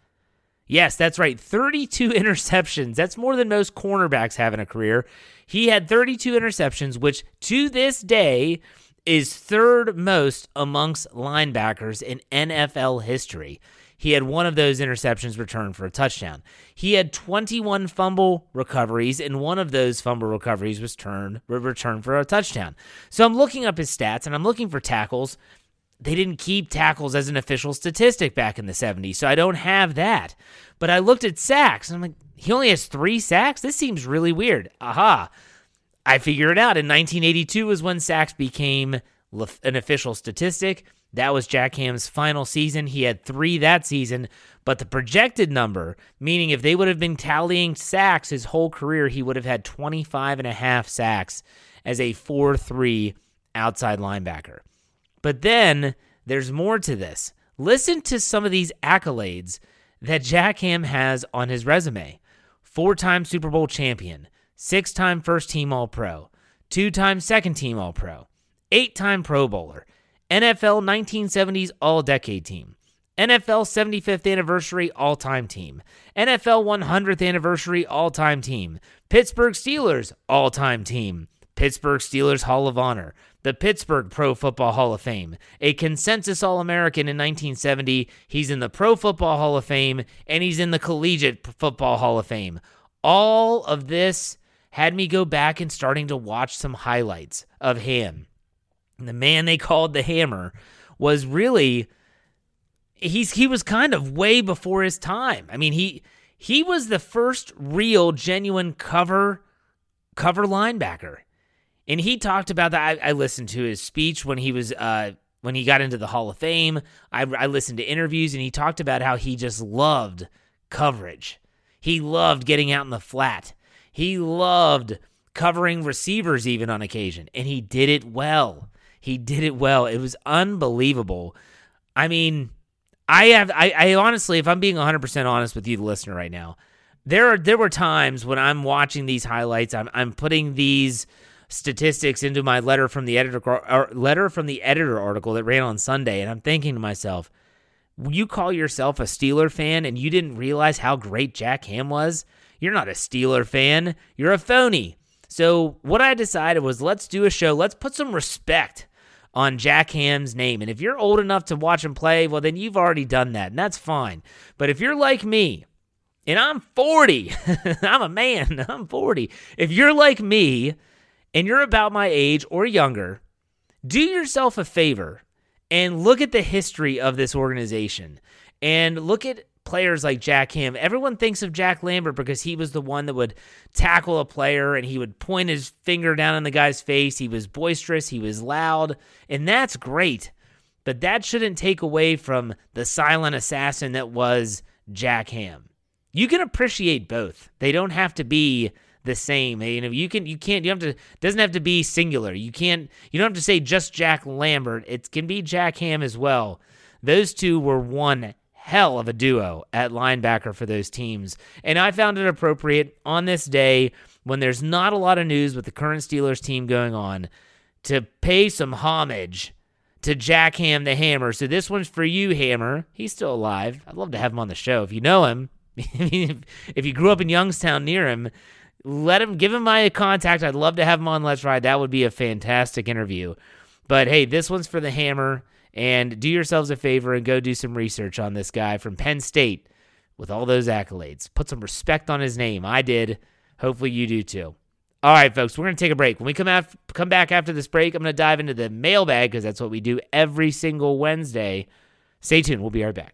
Yes, 0.68 0.98
that's 0.98 1.18
right. 1.18 1.40
32 1.40 2.10
interceptions. 2.12 2.96
That's 2.96 3.18
more 3.18 3.36
than 3.36 3.48
most 3.48 3.74
cornerbacks 3.74 4.36
have 4.36 4.54
in 4.54 4.60
a 4.60 4.66
career. 4.66 5.06
He 5.46 5.70
had 5.70 5.88
32 5.88 6.34
interceptions, 6.34 7.00
which 7.00 7.24
to 7.42 7.70
this 7.70 8.02
day 8.02 8.60
is 9.06 9.34
third 9.34 9.98
most 9.98 10.50
amongst 10.54 11.10
linebackers 11.12 12.02
in 12.02 12.20
NFL 12.30 13.04
history. 13.04 13.62
He 13.98 14.12
had 14.12 14.24
one 14.24 14.46
of 14.46 14.56
those 14.56 14.80
interceptions 14.80 15.40
returned 15.40 15.76
for 15.76 15.86
a 15.86 15.92
touchdown. 15.92 16.44
He 16.76 16.94
had 16.94 17.12
21 17.12 17.88
fumble 17.88 18.48
recoveries, 18.54 19.20
and 19.20 19.40
one 19.40 19.58
of 19.58 19.72
those 19.72 20.02
fumble 20.02 20.28
recoveries 20.28 20.80
was 20.80 20.96
turned 20.96 21.42
returned 21.48 22.04
for 22.04 22.20
a 22.20 22.26
touchdown. 22.26 22.76
So 23.10 23.26
I'm 23.26 23.36
looking 23.36 23.66
up 23.66 23.78
his 23.78 23.96
stats 23.96 24.26
and 24.26 24.36
I'm 24.36 24.44
looking 24.44 24.70
for 24.70 24.80
tackles 24.80 25.38
they 26.00 26.16
didn't 26.16 26.38
keep 26.38 26.70
tackles 26.70 27.16
as 27.16 27.28
an 27.28 27.38
official 27.38 27.74
statistic 27.74 28.36
back 28.36 28.60
in 28.60 28.66
the 28.66 28.74
70s, 28.74 29.16
so 29.16 29.28
I 29.28 29.36
don't 29.36 29.56
have 29.56 29.96
that. 29.96 30.36
But 30.80 30.90
I 30.90 31.00
looked 31.00 31.24
at 31.24 31.40
sacks, 31.40 31.90
and 31.90 31.96
I'm 31.96 32.02
like, 32.02 32.18
he 32.36 32.52
only 32.52 32.70
has 32.70 32.86
three 32.86 33.20
sacks? 33.20 33.62
This 33.62 33.76
seems 33.76 34.06
really 34.06 34.32
weird. 34.32 34.70
Aha. 34.80 35.30
I 36.06 36.20
figured 36.20 36.52
it 36.52 36.58
out. 36.58 36.78
In 36.78 36.88
1982 36.88 37.66
was 37.66 37.82
when 37.82 38.00
sacks 38.00 38.34
became 38.34 39.02
an 39.64 39.76
official 39.76 40.14
statistic. 40.14 40.86
That 41.14 41.34
was 41.34 41.48
Jack 41.48 41.76
Ham's 41.76 42.08
final 42.08 42.46
season. 42.46 42.88
He 42.88 43.04
had 43.04 43.24
three 43.24 43.58
that 43.60 43.86
season, 43.86 44.28
but 44.66 44.80
the 44.80 44.86
projected 44.86 45.52
number, 45.52 45.98
meaning 46.20 46.50
if 46.50 46.62
they 46.62 46.76
would 46.76 46.88
have 46.88 47.00
been 47.00 47.16
tallying 47.16 47.76
sacks 47.76 48.30
his 48.30 48.46
whole 48.46 48.70
career, 48.70 49.08
he 49.08 49.24
would 49.24 49.36
have 49.36 49.46
had 49.46 49.64
25 49.64 50.40
and 50.40 50.48
a 50.48 50.54
half 50.54 50.88
sacks 50.88 51.44
as 51.86 52.00
a 52.00 52.14
4 52.14 52.58
3 52.58 53.16
outside 53.56 54.00
linebacker. 54.00 54.60
But 55.22 55.42
then 55.42 55.96
there's 56.26 56.52
more 56.52 56.80
to 56.80 56.96
this. 56.96 57.34
Listen 57.58 58.02
to 58.02 58.20
some 58.20 58.46
of 58.46 58.52
these 58.52 58.72
accolades 58.84 59.60
that 60.02 60.22
Jack 60.22 60.60
Ham 60.60 60.84
has 60.84 61.26
on 61.34 61.50
his 61.50 61.66
resume 61.66 62.20
four 62.62 62.94
time 62.94 63.26
Super 63.26 63.50
Bowl 63.50 63.66
champion, 63.66 64.28
six 64.56 64.94
time 64.94 65.22
first 65.22 65.50
team 65.50 65.74
All 65.74 65.88
Pro, 65.88 66.30
two 66.70 66.92
time 66.92 67.20
second 67.20 67.56
team 67.56 67.80
All 67.80 67.94
Pro, 67.94 68.28
eight 68.72 68.96
time 68.96 69.24
Pro 69.24 69.48
Bowler, 69.48 69.88
NFL 70.30 70.84
1970s 70.84 71.72
All 71.82 72.02
Decade 72.02 72.44
Team. 72.44 72.76
NFL 73.18 73.66
75th 73.66 74.32
Anniversary 74.32 74.92
All 74.92 75.16
Time 75.16 75.48
Team, 75.48 75.82
NFL 76.16 76.66
100th 76.84 77.26
Anniversary 77.26 77.86
All 77.86 78.12
Time 78.12 78.42
Team, 78.42 78.80
Pittsburgh 79.10 79.54
Steelers 79.54 80.12
All 80.30 80.52
Time 80.52 80.84
Team, 80.84 81.28
Pittsburgh 81.56 82.02
Steelers 82.02 82.44
Hall 82.44 82.68
of 82.68 82.78
Honor, 82.78 83.16
the 83.42 83.56
Pittsburgh 83.56 84.12
Pro 84.12 84.36
Football 84.36 84.74
Hall 84.74 84.94
of 84.94 85.02
Fame, 85.02 85.38
a 85.62 85.74
consensus 85.74 86.44
All 86.44 86.60
American 86.60 87.08
in 87.08 87.18
1970. 87.18 88.08
He's 88.28 88.52
in 88.52 88.60
the 88.60 88.70
Pro 88.70 88.96
Football 88.96 89.38
Hall 89.38 89.58
of 89.58 89.66
Fame, 89.66 90.04
and 90.28 90.44
he's 90.44 90.60
in 90.60 90.70
the 90.72 90.78
Collegiate 90.78 91.48
Football 91.58 91.98
Hall 91.98 92.20
of 92.20 92.28
Fame. 92.28 92.60
All 93.04 93.64
of 93.64 93.88
this 93.88 94.38
had 94.72 94.94
me 94.94 95.08
go 95.08 95.26
back 95.26 95.60
and 95.60 95.72
starting 95.72 96.08
to 96.08 96.18
watch 96.18 96.56
some 96.56 96.76
highlights 96.76 97.46
of 97.60 97.80
him. 97.80 98.27
The 99.00 99.14
man 99.14 99.46
they 99.46 99.58
called 99.58 99.94
the 99.94 100.02
Hammer 100.02 100.54
was 100.98 101.26
really 101.26 101.88
he's 102.96 103.32
he 103.34 103.48
was 103.48 103.64
kind 103.64 103.94
of 103.94 104.12
way 104.12 104.42
before 104.42 104.84
his 104.84 104.98
time. 104.98 105.48
I 105.52 105.58
mean, 105.58 105.74
he 105.74 106.04
he 106.38 106.64
was 106.64 106.88
the 106.88 107.00
first 107.00 107.54
real 107.58 108.12
genuine 108.12 108.74
cover 108.74 109.44
cover 110.16 110.46
linebacker. 110.46 111.18
And 111.88 112.02
he 112.02 112.18
talked 112.18 112.50
about 112.50 112.72
that. 112.72 113.00
I, 113.02 113.10
I 113.10 113.12
listened 113.14 113.50
to 113.50 113.64
his 113.64 113.82
speech 113.82 114.26
when 114.26 114.38
he 114.38 114.52
was 114.52 114.74
uh, 114.74 115.14
when 115.42 115.56
he 115.56 115.64
got 115.64 115.82
into 115.82 115.98
the 115.98 116.08
Hall 116.08 116.30
of 116.30 116.38
Fame. 116.38 116.82
I, 117.12 117.22
I 117.22 117.46
listened 117.46 117.78
to 117.78 117.84
interviews, 117.84 118.34
and 118.34 118.42
he 118.42 118.52
talked 118.52 118.82
about 118.82 119.02
how 119.02 119.16
he 119.16 119.36
just 119.38 119.62
loved 119.62 120.28
coverage. 120.70 121.40
He 121.80 122.02
loved 122.02 122.46
getting 122.46 122.72
out 122.72 122.86
in 122.86 122.90
the 122.90 123.00
flat. 123.00 123.54
He 123.92 124.18
loved 124.18 125.00
covering 125.34 125.84
receivers 125.84 126.48
even 126.48 126.70
on 126.70 126.82
occasion, 126.82 127.30
and 127.34 127.48
he 127.48 127.62
did 127.62 127.88
it 127.88 128.04
well. 128.04 128.70
He 129.08 129.18
did 129.18 129.42
it 129.42 129.56
well. 129.56 129.86
It 129.86 130.00
was 130.00 130.18
unbelievable. 130.26 131.34
I 131.96 132.10
mean, 132.10 132.50
I 133.08 133.28
have 133.28 133.50
I, 133.52 133.74
I 133.74 133.94
honestly, 133.94 134.38
if 134.38 134.50
I'm 134.50 134.60
being 134.60 134.76
100% 134.76 135.26
honest 135.26 135.56
with 135.56 135.66
you, 135.66 135.78
the 135.78 135.84
listener, 135.84 136.14
right 136.14 136.30
now, 136.30 136.58
there 137.06 137.30
are 137.30 137.38
there 137.38 137.58
were 137.58 137.70
times 137.70 138.26
when 138.26 138.38
I'm 138.38 138.64
watching 138.64 139.06
these 139.06 139.24
highlights, 139.24 139.74
I'm 139.74 139.90
I'm 139.94 140.12
putting 140.12 140.56
these 140.56 141.08
statistics 141.48 142.22
into 142.22 142.44
my 142.44 142.60
letter 142.60 142.90
from 142.90 143.06
the 143.06 143.18
editor 143.18 143.88
letter 143.94 144.30
from 144.30 144.46
the 144.46 144.62
editor 144.62 145.00
article 145.00 145.32
that 145.36 145.46
ran 145.46 145.64
on 145.64 145.78
Sunday, 145.78 146.20
and 146.20 146.30
I'm 146.30 146.42
thinking 146.42 146.74
to 146.74 146.80
myself, 146.82 147.32
you 148.10 148.28
call 148.28 148.52
yourself 148.52 149.00
a 149.00 149.04
Steeler 149.04 149.50
fan 149.50 149.86
and 149.86 149.98
you 149.98 150.10
didn't 150.10 150.36
realize 150.36 150.80
how 150.80 150.98
great 150.98 151.34
Jack 151.34 151.64
Ham 151.64 151.90
was? 151.90 152.26
You're 152.60 152.74
not 152.74 152.90
a 152.90 152.92
Steeler 152.92 153.46
fan. 153.46 153.96
You're 154.18 154.34
a 154.34 154.38
phony. 154.38 154.98
So 155.30 155.78
what 155.82 156.02
I 156.02 156.14
decided 156.14 156.60
was 156.60 156.82
let's 156.82 157.08
do 157.08 157.24
a 157.24 157.30
show. 157.30 157.54
Let's 157.54 157.74
put 157.74 157.96
some 157.96 158.14
respect 158.14 158.86
on 159.38 159.60
Jack 159.60 159.92
Ham's 159.92 160.34
name. 160.34 160.64
And 160.64 160.70
if 160.70 160.82
you're 160.82 160.98
old 160.98 161.20
enough 161.20 161.46
to 161.46 161.56
watch 161.56 161.86
him 161.86 161.94
play, 161.94 162.28
well, 162.28 162.42
then 162.42 162.56
you've 162.56 162.76
already 162.76 163.06
done 163.06 163.34
that, 163.34 163.52
and 163.52 163.60
that's 163.60 163.78
fine. 163.78 164.24
But 164.58 164.72
if 164.72 164.80
you're 164.80 164.96
like 164.96 165.24
me, 165.24 165.66
and 166.26 166.40
I'm 166.40 166.60
40, 166.60 167.32
I'm 167.84 168.02
a 168.02 168.10
man, 168.10 168.66
I'm 168.68 168.88
40. 168.88 169.30
If 169.56 169.72
you're 169.72 169.94
like 169.94 170.20
me, 170.20 170.74
and 171.36 171.46
you're 171.46 171.62
about 171.62 171.92
my 171.92 172.08
age 172.08 172.46
or 172.50 172.66
younger, 172.66 173.22
do 173.86 174.02
yourself 174.02 174.58
a 174.58 174.66
favor 174.66 175.22
and 175.70 176.04
look 176.04 176.20
at 176.20 176.32
the 176.32 176.42
history 176.42 177.00
of 177.00 177.16
this 177.16 177.36
organization 177.36 178.20
and 178.60 179.00
look 179.00 179.24
at 179.24 179.44
players 179.68 180.02
like 180.02 180.22
Jack 180.22 180.54
Ham. 180.54 180.78
Everyone 180.80 181.18
thinks 181.18 181.44
of 181.44 181.52
Jack 181.52 181.84
Lambert 181.84 182.16
because 182.16 182.42
he 182.42 182.56
was 182.56 182.72
the 182.72 182.82
one 182.82 183.06
that 183.06 183.14
would 183.14 183.36
tackle 183.74 184.18
a 184.18 184.24
player 184.24 184.76
and 184.76 184.86
he 184.86 184.98
would 184.98 185.20
point 185.20 185.50
his 185.50 185.74
finger 185.84 186.16
down 186.16 186.36
in 186.36 186.44
the 186.44 186.52
guy's 186.52 186.82
face. 186.82 187.18
He 187.18 187.28
was 187.28 187.48
boisterous, 187.48 188.08
he 188.08 188.20
was 188.20 188.42
loud, 188.42 188.96
and 189.28 189.46
that's 189.46 189.76
great. 189.76 190.32
But 190.86 191.02
that 191.02 191.26
shouldn't 191.26 191.58
take 191.58 191.82
away 191.82 192.16
from 192.16 192.56
the 192.76 192.86
silent 192.86 193.36
assassin 193.36 193.92
that 193.92 194.08
was 194.08 194.64
Jack 194.94 195.30
Ham. 195.32 195.68
You 196.14 196.30
can 196.30 196.40
appreciate 196.40 197.10
both. 197.10 197.50
They 197.60 197.74
don't 197.74 197.90
have 197.90 198.14
to 198.16 198.24
be 198.24 198.72
the 199.04 199.16
same. 199.16 199.62
You 199.62 199.82
know, 199.82 199.90
you 199.90 200.08
can 200.08 200.26
you 200.26 200.38
can't 200.38 200.64
you 200.64 200.72
have 200.72 200.80
to 200.80 200.96
doesn't 201.20 201.42
have 201.42 201.52
to 201.52 201.60
be 201.60 201.84
singular. 201.84 202.34
You 202.34 202.54
can't 202.54 202.90
you 203.12 203.20
don't 203.20 203.32
have 203.32 203.38
to 203.38 203.44
say 203.44 203.60
just 203.60 203.94
Jack 203.94 204.26
Lambert. 204.26 204.86
It 204.88 205.12
can 205.12 205.28
be 205.28 205.42
Jack 205.42 205.80
Ham 205.80 206.02
as 206.02 206.18
well. 206.18 206.62
Those 207.04 207.34
two 207.34 207.60
were 207.60 207.80
one 207.80 208.34
hell 208.68 209.00
of 209.00 209.08
a 209.08 209.14
duo 209.14 209.64
at 209.72 209.92
linebacker 209.92 210.54
for 210.54 210.66
those 210.66 210.90
teams. 210.90 211.38
And 211.64 211.80
I 211.80 211.92
found 211.92 212.18
it 212.18 212.28
appropriate 212.28 212.98
on 213.06 213.24
this 213.24 213.46
day 213.46 213.94
when 214.26 214.42
there's 214.42 214.62
not 214.62 214.92
a 214.92 214.98
lot 214.98 215.18
of 215.18 215.26
news 215.26 215.56
with 215.56 215.64
the 215.64 215.72
current 215.72 216.02
Steelers 216.02 216.42
team 216.42 216.68
going 216.68 216.94
on 216.94 217.30
to 217.84 218.02
pay 218.02 218.50
some 218.50 218.74
homage 218.74 219.54
to 220.02 220.16
Jack 220.16 220.58
Ham 220.58 220.84
the 220.84 220.96
Hammer. 220.96 221.32
So 221.32 221.48
this 221.48 221.70
one's 221.70 221.88
for 221.88 222.04
you, 222.04 222.36
Hammer. 222.36 222.86
He's 222.92 223.14
still 223.14 223.34
alive. 223.34 223.80
I'd 223.88 223.96
love 223.96 224.12
to 224.12 224.18
have 224.18 224.34
him 224.34 224.40
on 224.40 224.50
the 224.50 224.54
show. 224.54 224.84
If 224.84 224.92
you 224.92 225.00
know 225.00 225.24
him, 225.24 225.50
if 225.78 226.86
you 226.86 226.92
grew 226.92 227.12
up 227.12 227.22
in 227.22 227.30
Johnstown 227.30 227.86
near 227.86 228.10
him, 228.10 228.30
let 228.84 229.22
him 229.22 229.38
give 229.38 229.54
him 229.54 229.64
my 229.64 229.88
contact. 229.90 230.44
I'd 230.44 230.56
love 230.56 230.76
to 230.76 230.84
have 230.84 231.00
him 231.00 231.08
on 231.08 231.24
Let's 231.24 231.46
Ride. 231.46 231.64
That 231.64 231.80
would 231.80 231.90
be 231.90 232.04
a 232.04 232.12
fantastic 232.12 232.90
interview. 232.90 233.36
But 233.88 234.10
hey, 234.10 234.26
this 234.26 234.50
one's 234.50 234.68
for 234.68 234.82
the 234.82 234.92
Hammer. 234.92 235.46
And 235.78 236.20
do 236.20 236.28
yourselves 236.28 236.72
a 236.72 236.76
favor 236.76 237.14
and 237.14 237.24
go 237.24 237.40
do 237.40 237.54
some 237.54 237.78
research 237.78 238.18
on 238.18 238.34
this 238.34 238.50
guy 238.50 238.80
from 238.80 238.96
Penn 238.96 239.20
State 239.20 239.70
with 240.18 240.32
all 240.32 240.48
those 240.48 240.68
accolades. 240.68 241.30
Put 241.32 241.50
some 241.50 241.60
respect 241.60 242.10
on 242.10 242.20
his 242.20 242.36
name. 242.36 242.66
I 242.66 242.82
did. 242.82 243.20
Hopefully 243.60 243.92
you 243.92 244.08
do 244.08 244.24
too. 244.24 244.56
All 245.04 245.14
right, 245.14 245.34
folks, 245.34 245.56
we're 245.56 245.66
going 245.66 245.76
to 245.76 245.86
take 245.86 245.92
a 245.92 245.96
break. 245.96 246.20
When 246.20 246.26
we 246.26 246.34
come 246.34 246.48
af- 246.48 246.76
come 246.94 247.10
back 247.10 247.32
after 247.32 247.54
this 247.54 247.68
break, 247.68 247.94
I'm 247.94 248.02
going 248.02 248.10
to 248.10 248.18
dive 248.18 248.40
into 248.40 248.56
the 248.56 248.72
mailbag 248.72 249.30
because 249.30 249.44
that's 249.44 249.62
what 249.62 249.70
we 249.70 249.80
do 249.80 250.00
every 250.12 250.50
single 250.50 250.98
Wednesday. 250.98 251.68
Stay 252.22 252.42
tuned. 252.42 252.62
We'll 252.62 252.72
be 252.72 252.84
right 252.84 252.96
back. 252.96 253.14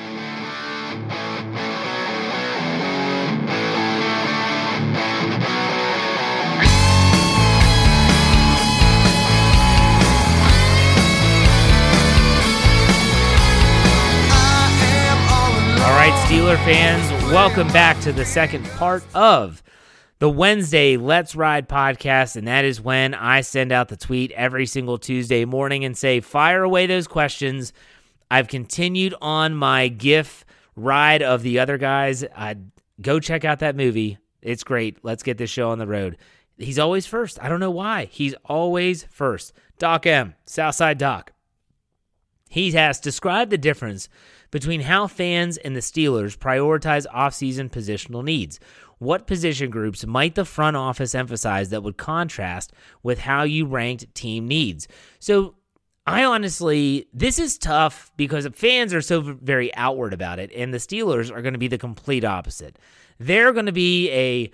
Right, 16.11 16.27
Steeler 16.27 16.57
fans, 16.65 17.23
welcome 17.31 17.67
back 17.69 17.99
to 18.01 18.11
the 18.11 18.25
second 18.25 18.65
part 18.71 19.03
of 19.13 19.63
the 20.19 20.29
Wednesday 20.29 20.97
Let's 20.97 21.35
Ride 21.35 21.69
podcast. 21.69 22.35
And 22.35 22.47
that 22.47 22.65
is 22.65 22.81
when 22.81 23.13
I 23.13 23.41
send 23.41 23.71
out 23.71 23.87
the 23.87 23.95
tweet 23.95 24.31
every 24.31 24.65
single 24.65 24.97
Tuesday 24.97 25.45
morning 25.45 25.85
and 25.85 25.97
say, 25.97 26.19
fire 26.19 26.63
away 26.63 26.85
those 26.85 27.07
questions. 27.07 27.71
I've 28.29 28.47
continued 28.47 29.15
on 29.21 29.55
my 29.55 29.87
GIF 29.87 30.43
ride 30.75 31.23
of 31.23 31.43
the 31.43 31.59
other 31.59 31.77
guys. 31.77 32.25
Uh, 32.35 32.55
go 33.01 33.19
check 33.19 33.45
out 33.45 33.59
that 33.59 33.75
movie. 33.75 34.17
It's 34.41 34.63
great. 34.63 34.97
Let's 35.03 35.23
get 35.23 35.37
this 35.37 35.49
show 35.49 35.69
on 35.69 35.79
the 35.79 35.87
road. 35.87 36.17
He's 36.57 36.79
always 36.79 37.05
first. 37.05 37.41
I 37.41 37.47
don't 37.47 37.59
know 37.59 37.71
why. 37.71 38.05
He's 38.05 38.35
always 38.45 39.03
first. 39.03 39.53
Doc 39.79 40.05
M, 40.05 40.35
Southside 40.45 40.97
Doc. 40.97 41.31
He 42.49 42.71
has 42.71 42.99
described 42.99 43.49
the 43.49 43.57
difference 43.57 44.09
between 44.51 44.81
how 44.81 45.07
fans 45.07 45.57
and 45.57 45.75
the 45.75 45.79
Steelers 45.79 46.37
prioritize 46.37 47.07
offseason 47.07 47.71
positional 47.71 48.23
needs. 48.23 48.59
What 48.99 49.25
position 49.25 49.71
groups 49.71 50.05
might 50.05 50.35
the 50.35 50.45
front 50.45 50.77
office 50.77 51.15
emphasize 51.15 51.69
that 51.69 51.81
would 51.81 51.97
contrast 51.97 52.71
with 53.01 53.19
how 53.19 53.43
you 53.43 53.65
ranked 53.65 54.13
team 54.13 54.47
needs? 54.47 54.87
So, 55.19 55.55
I 56.05 56.23
honestly, 56.23 57.07
this 57.13 57.39
is 57.39 57.57
tough 57.57 58.11
because 58.17 58.47
fans 58.53 58.93
are 58.93 59.01
so 59.01 59.21
very 59.21 59.73
outward 59.75 60.13
about 60.13 60.39
it, 60.39 60.51
and 60.55 60.73
the 60.73 60.79
Steelers 60.79 61.31
are 61.31 61.41
going 61.41 61.53
to 61.53 61.59
be 61.59 61.67
the 61.67 61.77
complete 61.77 62.23
opposite. 62.23 62.77
They're 63.19 63.53
going 63.53 63.67
to 63.67 63.71
be 63.71 64.11
a, 64.11 64.51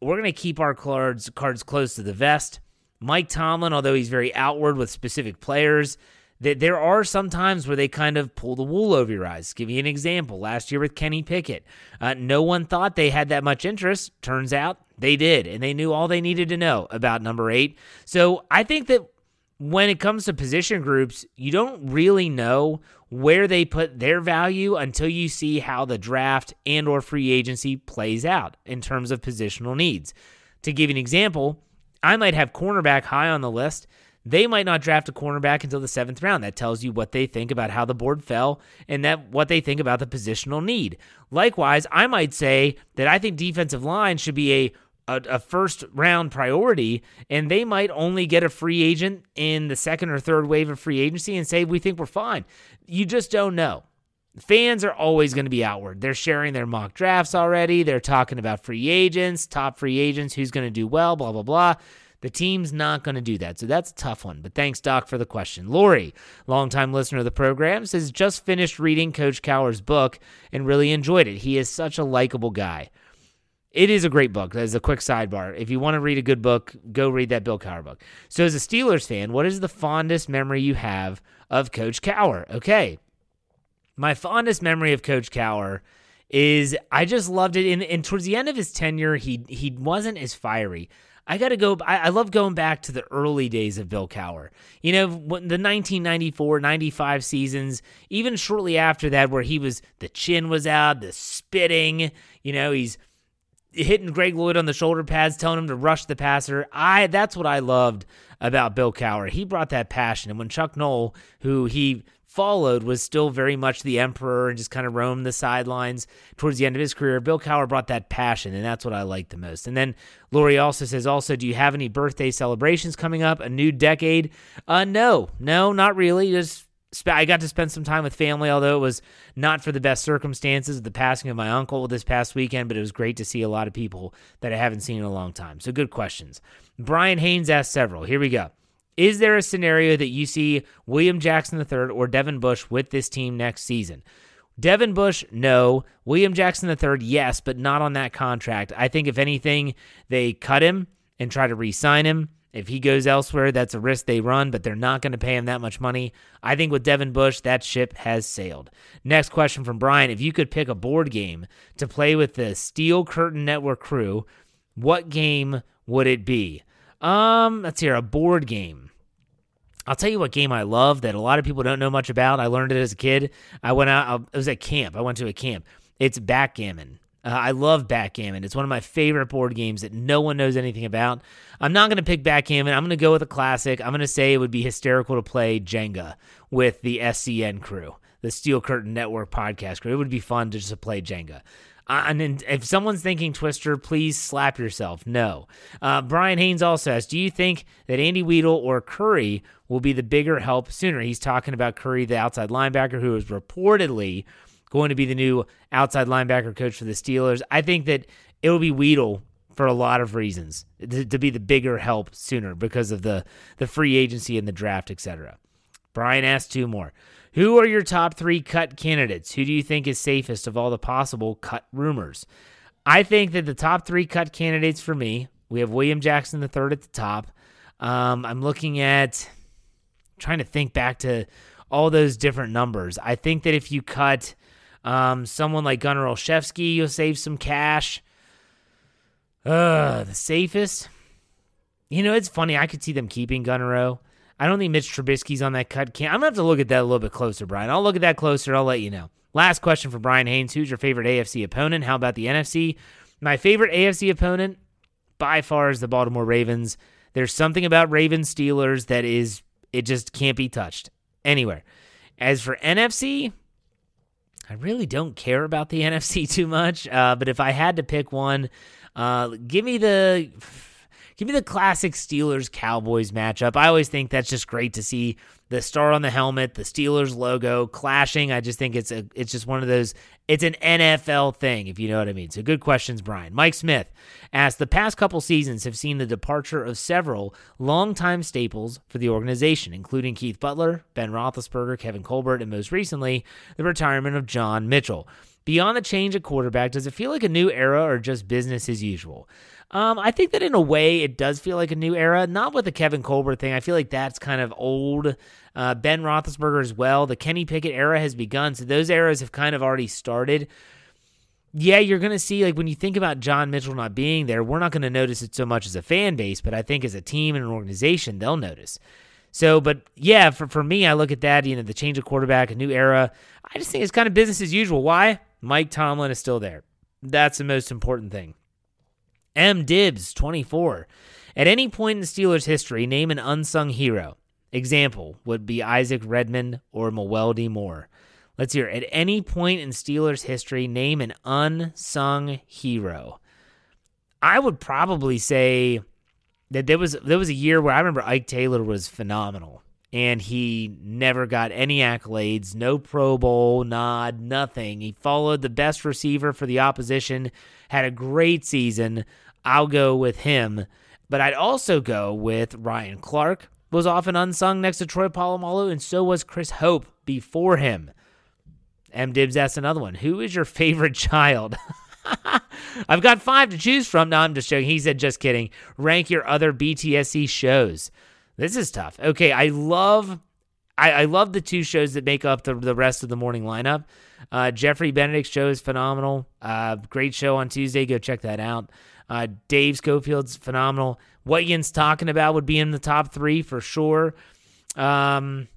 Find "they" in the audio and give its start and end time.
7.76-7.88, 12.96-13.10, 14.98-15.16, 15.62-15.74, 16.08-16.20, 23.46-23.64, 34.24-34.46, 37.12-37.26, 39.48-39.60, 47.50-47.64, 150.10-150.34, 154.04-154.20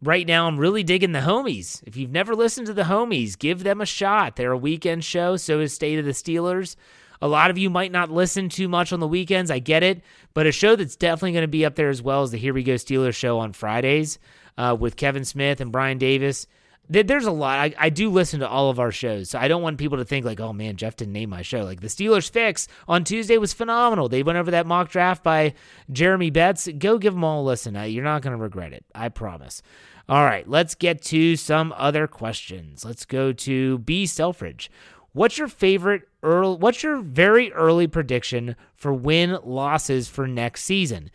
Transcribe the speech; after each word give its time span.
right 0.00 0.24
now, 0.24 0.46
I'm 0.46 0.58
really 0.58 0.84
digging 0.84 1.10
the 1.10 1.20
homies. 1.20 1.82
If 1.88 1.96
you've 1.96 2.12
never 2.12 2.36
listened 2.36 2.68
to 2.68 2.72
the 2.72 2.84
homies, 2.84 3.36
give 3.36 3.64
them 3.64 3.80
a 3.80 3.86
shot. 3.86 4.36
They're 4.36 4.52
a 4.52 4.56
weekend 4.56 5.04
show. 5.04 5.36
So 5.36 5.58
is 5.58 5.74
State 5.74 5.98
of 5.98 6.04
the 6.04 6.12
Steelers 6.12 6.76
A 7.22 7.28
lot 7.28 7.50
of 7.50 7.56
you 7.56 7.70
might 7.70 7.92
not 7.92 8.10
listen 8.10 8.48
too 8.48 8.68
much 8.68 8.92
on 8.92 9.00
the 9.00 9.06
weekends. 9.08 9.50
I 9.50 9.60
get 9.60 9.82
it. 9.82 10.02
But 10.34 10.46
a 10.46 10.52
show 10.52 10.76
that's 10.76 10.96
definitely 10.96 11.32
going 11.32 11.42
to 11.42 11.48
be 11.48 11.64
up 11.64 11.76
there 11.76 11.88
as 11.88 12.02
well 12.02 12.22
as 12.22 12.32
the 12.32 12.38
Here 12.38 12.52
We 12.52 12.64
Go 12.64 12.74
Steelers 12.74 13.14
show 13.14 13.38
on 13.38 13.52
Fridays 13.52 14.18
uh, 14.58 14.76
with 14.78 14.96
Kevin 14.96 15.24
Smith 15.24 15.60
and 15.60 15.70
Brian 15.70 15.98
Davis. 15.98 16.46
There's 16.88 17.24
a 17.24 17.30
lot. 17.30 17.58
I, 17.58 17.74
I 17.78 17.88
do 17.90 18.10
listen 18.10 18.40
to 18.40 18.48
all 18.48 18.68
of 18.68 18.80
our 18.80 18.90
shows, 18.90 19.30
so 19.30 19.38
I 19.38 19.46
don't 19.48 19.62
want 19.62 19.78
people 19.78 19.98
to 19.98 20.04
think 20.04 20.26
like, 20.26 20.40
"Oh 20.40 20.52
man, 20.52 20.76
Jeff 20.76 20.96
didn't 20.96 21.12
name 21.12 21.30
my 21.30 21.40
show." 21.40 21.62
Like 21.62 21.80
the 21.80 21.86
Steelers 21.86 22.28
Fix 22.28 22.66
on 22.88 23.04
Tuesday 23.04 23.38
was 23.38 23.52
phenomenal. 23.52 24.08
They 24.08 24.24
went 24.24 24.36
over 24.36 24.50
that 24.50 24.66
mock 24.66 24.90
draft 24.90 25.22
by 25.22 25.54
Jeremy 25.90 26.30
Betts. 26.30 26.68
Go 26.78 26.98
give 26.98 27.14
them 27.14 27.24
all 27.24 27.42
a 27.42 27.44
listen. 27.44 27.76
You're 27.88 28.04
not 28.04 28.20
going 28.20 28.36
to 28.36 28.42
regret 28.42 28.72
it. 28.72 28.84
I 28.94 29.08
promise. 29.08 29.62
All 30.08 30.24
right, 30.24 30.46
let's 30.48 30.74
get 30.74 31.00
to 31.02 31.36
some 31.36 31.72
other 31.76 32.08
questions. 32.08 32.84
Let's 32.84 33.04
go 33.04 33.32
to 33.32 33.78
B 33.78 34.04
Selfridge. 34.04 34.68
What's 35.12 35.36
your 35.36 35.48
favorite 35.48 36.08
early? 36.22 36.56
What's 36.56 36.82
your 36.82 37.00
very 37.00 37.52
early 37.52 37.86
prediction 37.86 38.56
for 38.74 38.92
win 38.92 39.38
losses 39.44 40.08
for 40.08 40.26
next 40.26 40.64
season? 40.64 41.10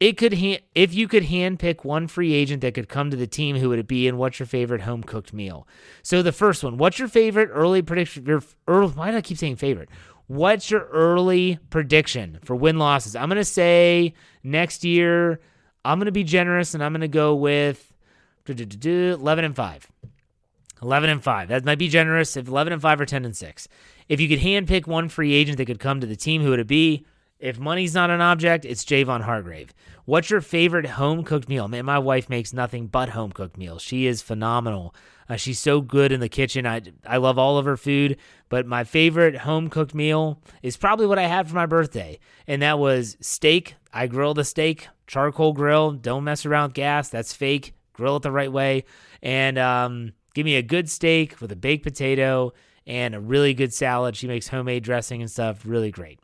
It 0.00 0.16
could 0.16 0.34
ha- 0.34 0.64
if 0.74 0.94
you 0.94 1.06
could 1.08 1.24
handpick 1.24 1.84
one 1.84 2.08
free 2.08 2.32
agent 2.32 2.62
that 2.62 2.74
could 2.74 2.88
come 2.88 3.10
to 3.10 3.16
the 3.16 3.26
team, 3.26 3.56
who 3.56 3.68
would 3.68 3.78
it 3.78 3.86
be, 3.86 4.08
and 4.08 4.18
what's 4.18 4.38
your 4.38 4.46
favorite 4.46 4.82
home 4.82 5.02
cooked 5.02 5.32
meal? 5.32 5.68
So 6.02 6.22
the 6.22 6.32
first 6.32 6.64
one, 6.64 6.78
what's 6.78 6.98
your 6.98 7.08
favorite 7.08 7.50
early 7.52 7.82
prediction? 7.82 8.26
Your 8.26 8.42
early, 8.66 8.92
why 8.92 9.10
do 9.10 9.16
I 9.18 9.20
keep 9.20 9.38
saying 9.38 9.56
favorite? 9.56 9.88
What's 10.26 10.70
your 10.70 10.86
early 10.86 11.58
prediction 11.68 12.38
for 12.42 12.56
win 12.56 12.78
losses? 12.78 13.14
I'm 13.14 13.28
gonna 13.28 13.44
say 13.44 14.14
next 14.42 14.84
year. 14.84 15.40
I'm 15.84 15.98
gonna 15.98 16.12
be 16.12 16.24
generous, 16.24 16.72
and 16.72 16.82
I'm 16.82 16.94
gonna 16.94 17.08
go 17.08 17.34
with 17.34 17.92
11 18.48 19.44
and 19.44 19.54
five. 19.56 19.86
11 20.84 21.10
and 21.10 21.22
5. 21.22 21.48
That 21.48 21.64
might 21.64 21.78
be 21.78 21.88
generous 21.88 22.36
if 22.36 22.46
11 22.46 22.72
and 22.72 22.82
5 22.82 23.00
or 23.00 23.06
10 23.06 23.24
and 23.24 23.36
6. 23.36 23.68
If 24.08 24.20
you 24.20 24.28
could 24.28 24.40
handpick 24.40 24.86
one 24.86 25.08
free 25.08 25.32
agent 25.32 25.58
that 25.58 25.66
could 25.66 25.80
come 25.80 26.00
to 26.00 26.06
the 26.06 26.16
team, 26.16 26.42
who 26.42 26.50
would 26.50 26.60
it 26.60 26.66
be? 26.66 27.06
If 27.38 27.58
money's 27.58 27.94
not 27.94 28.10
an 28.10 28.20
object, 28.20 28.64
it's 28.64 28.84
Javon 28.84 29.22
Hargrave. 29.22 29.74
What's 30.04 30.30
your 30.30 30.40
favorite 30.40 30.86
home 30.86 31.24
cooked 31.24 31.48
meal? 31.48 31.68
Man, 31.68 31.84
my 31.84 31.98
wife 31.98 32.28
makes 32.28 32.52
nothing 32.52 32.86
but 32.86 33.10
home 33.10 33.32
cooked 33.32 33.56
meals. 33.56 33.82
She 33.82 34.06
is 34.06 34.22
phenomenal. 34.22 34.94
Uh, 35.28 35.36
she's 35.36 35.58
so 35.58 35.80
good 35.80 36.12
in 36.12 36.20
the 36.20 36.28
kitchen. 36.28 36.66
I, 36.66 36.82
I 37.06 37.16
love 37.16 37.38
all 37.38 37.58
of 37.58 37.64
her 37.64 37.76
food, 37.76 38.18
but 38.48 38.66
my 38.66 38.84
favorite 38.84 39.38
home 39.38 39.68
cooked 39.68 39.94
meal 39.94 40.40
is 40.62 40.76
probably 40.76 41.06
what 41.06 41.18
I 41.18 41.26
had 41.26 41.48
for 41.48 41.54
my 41.54 41.66
birthday, 41.66 42.18
and 42.46 42.62
that 42.62 42.78
was 42.78 43.16
steak. 43.20 43.74
I 43.92 44.06
grill 44.06 44.34
the 44.34 44.44
steak, 44.44 44.88
charcoal 45.06 45.54
grill. 45.54 45.92
Don't 45.92 46.24
mess 46.24 46.44
around 46.44 46.68
with 46.68 46.74
gas. 46.74 47.08
That's 47.08 47.32
fake. 47.32 47.74
Grill 47.94 48.16
it 48.16 48.22
the 48.22 48.32
right 48.32 48.52
way. 48.52 48.84
And 49.22 49.56
um, 49.56 50.12
Give 50.34 50.44
me 50.44 50.56
a 50.56 50.62
good 50.62 50.90
steak 50.90 51.40
with 51.40 51.50
a 51.52 51.56
baked 51.56 51.84
potato 51.84 52.52
and 52.86 53.14
a 53.14 53.20
really 53.20 53.54
good 53.54 53.72
salad. 53.72 54.16
She 54.16 54.26
makes 54.26 54.48
homemade 54.48 54.84
dressing 54.84 55.22
and 55.22 55.30
stuff. 55.30 55.64
Really 55.64 55.90
great. 55.90 56.18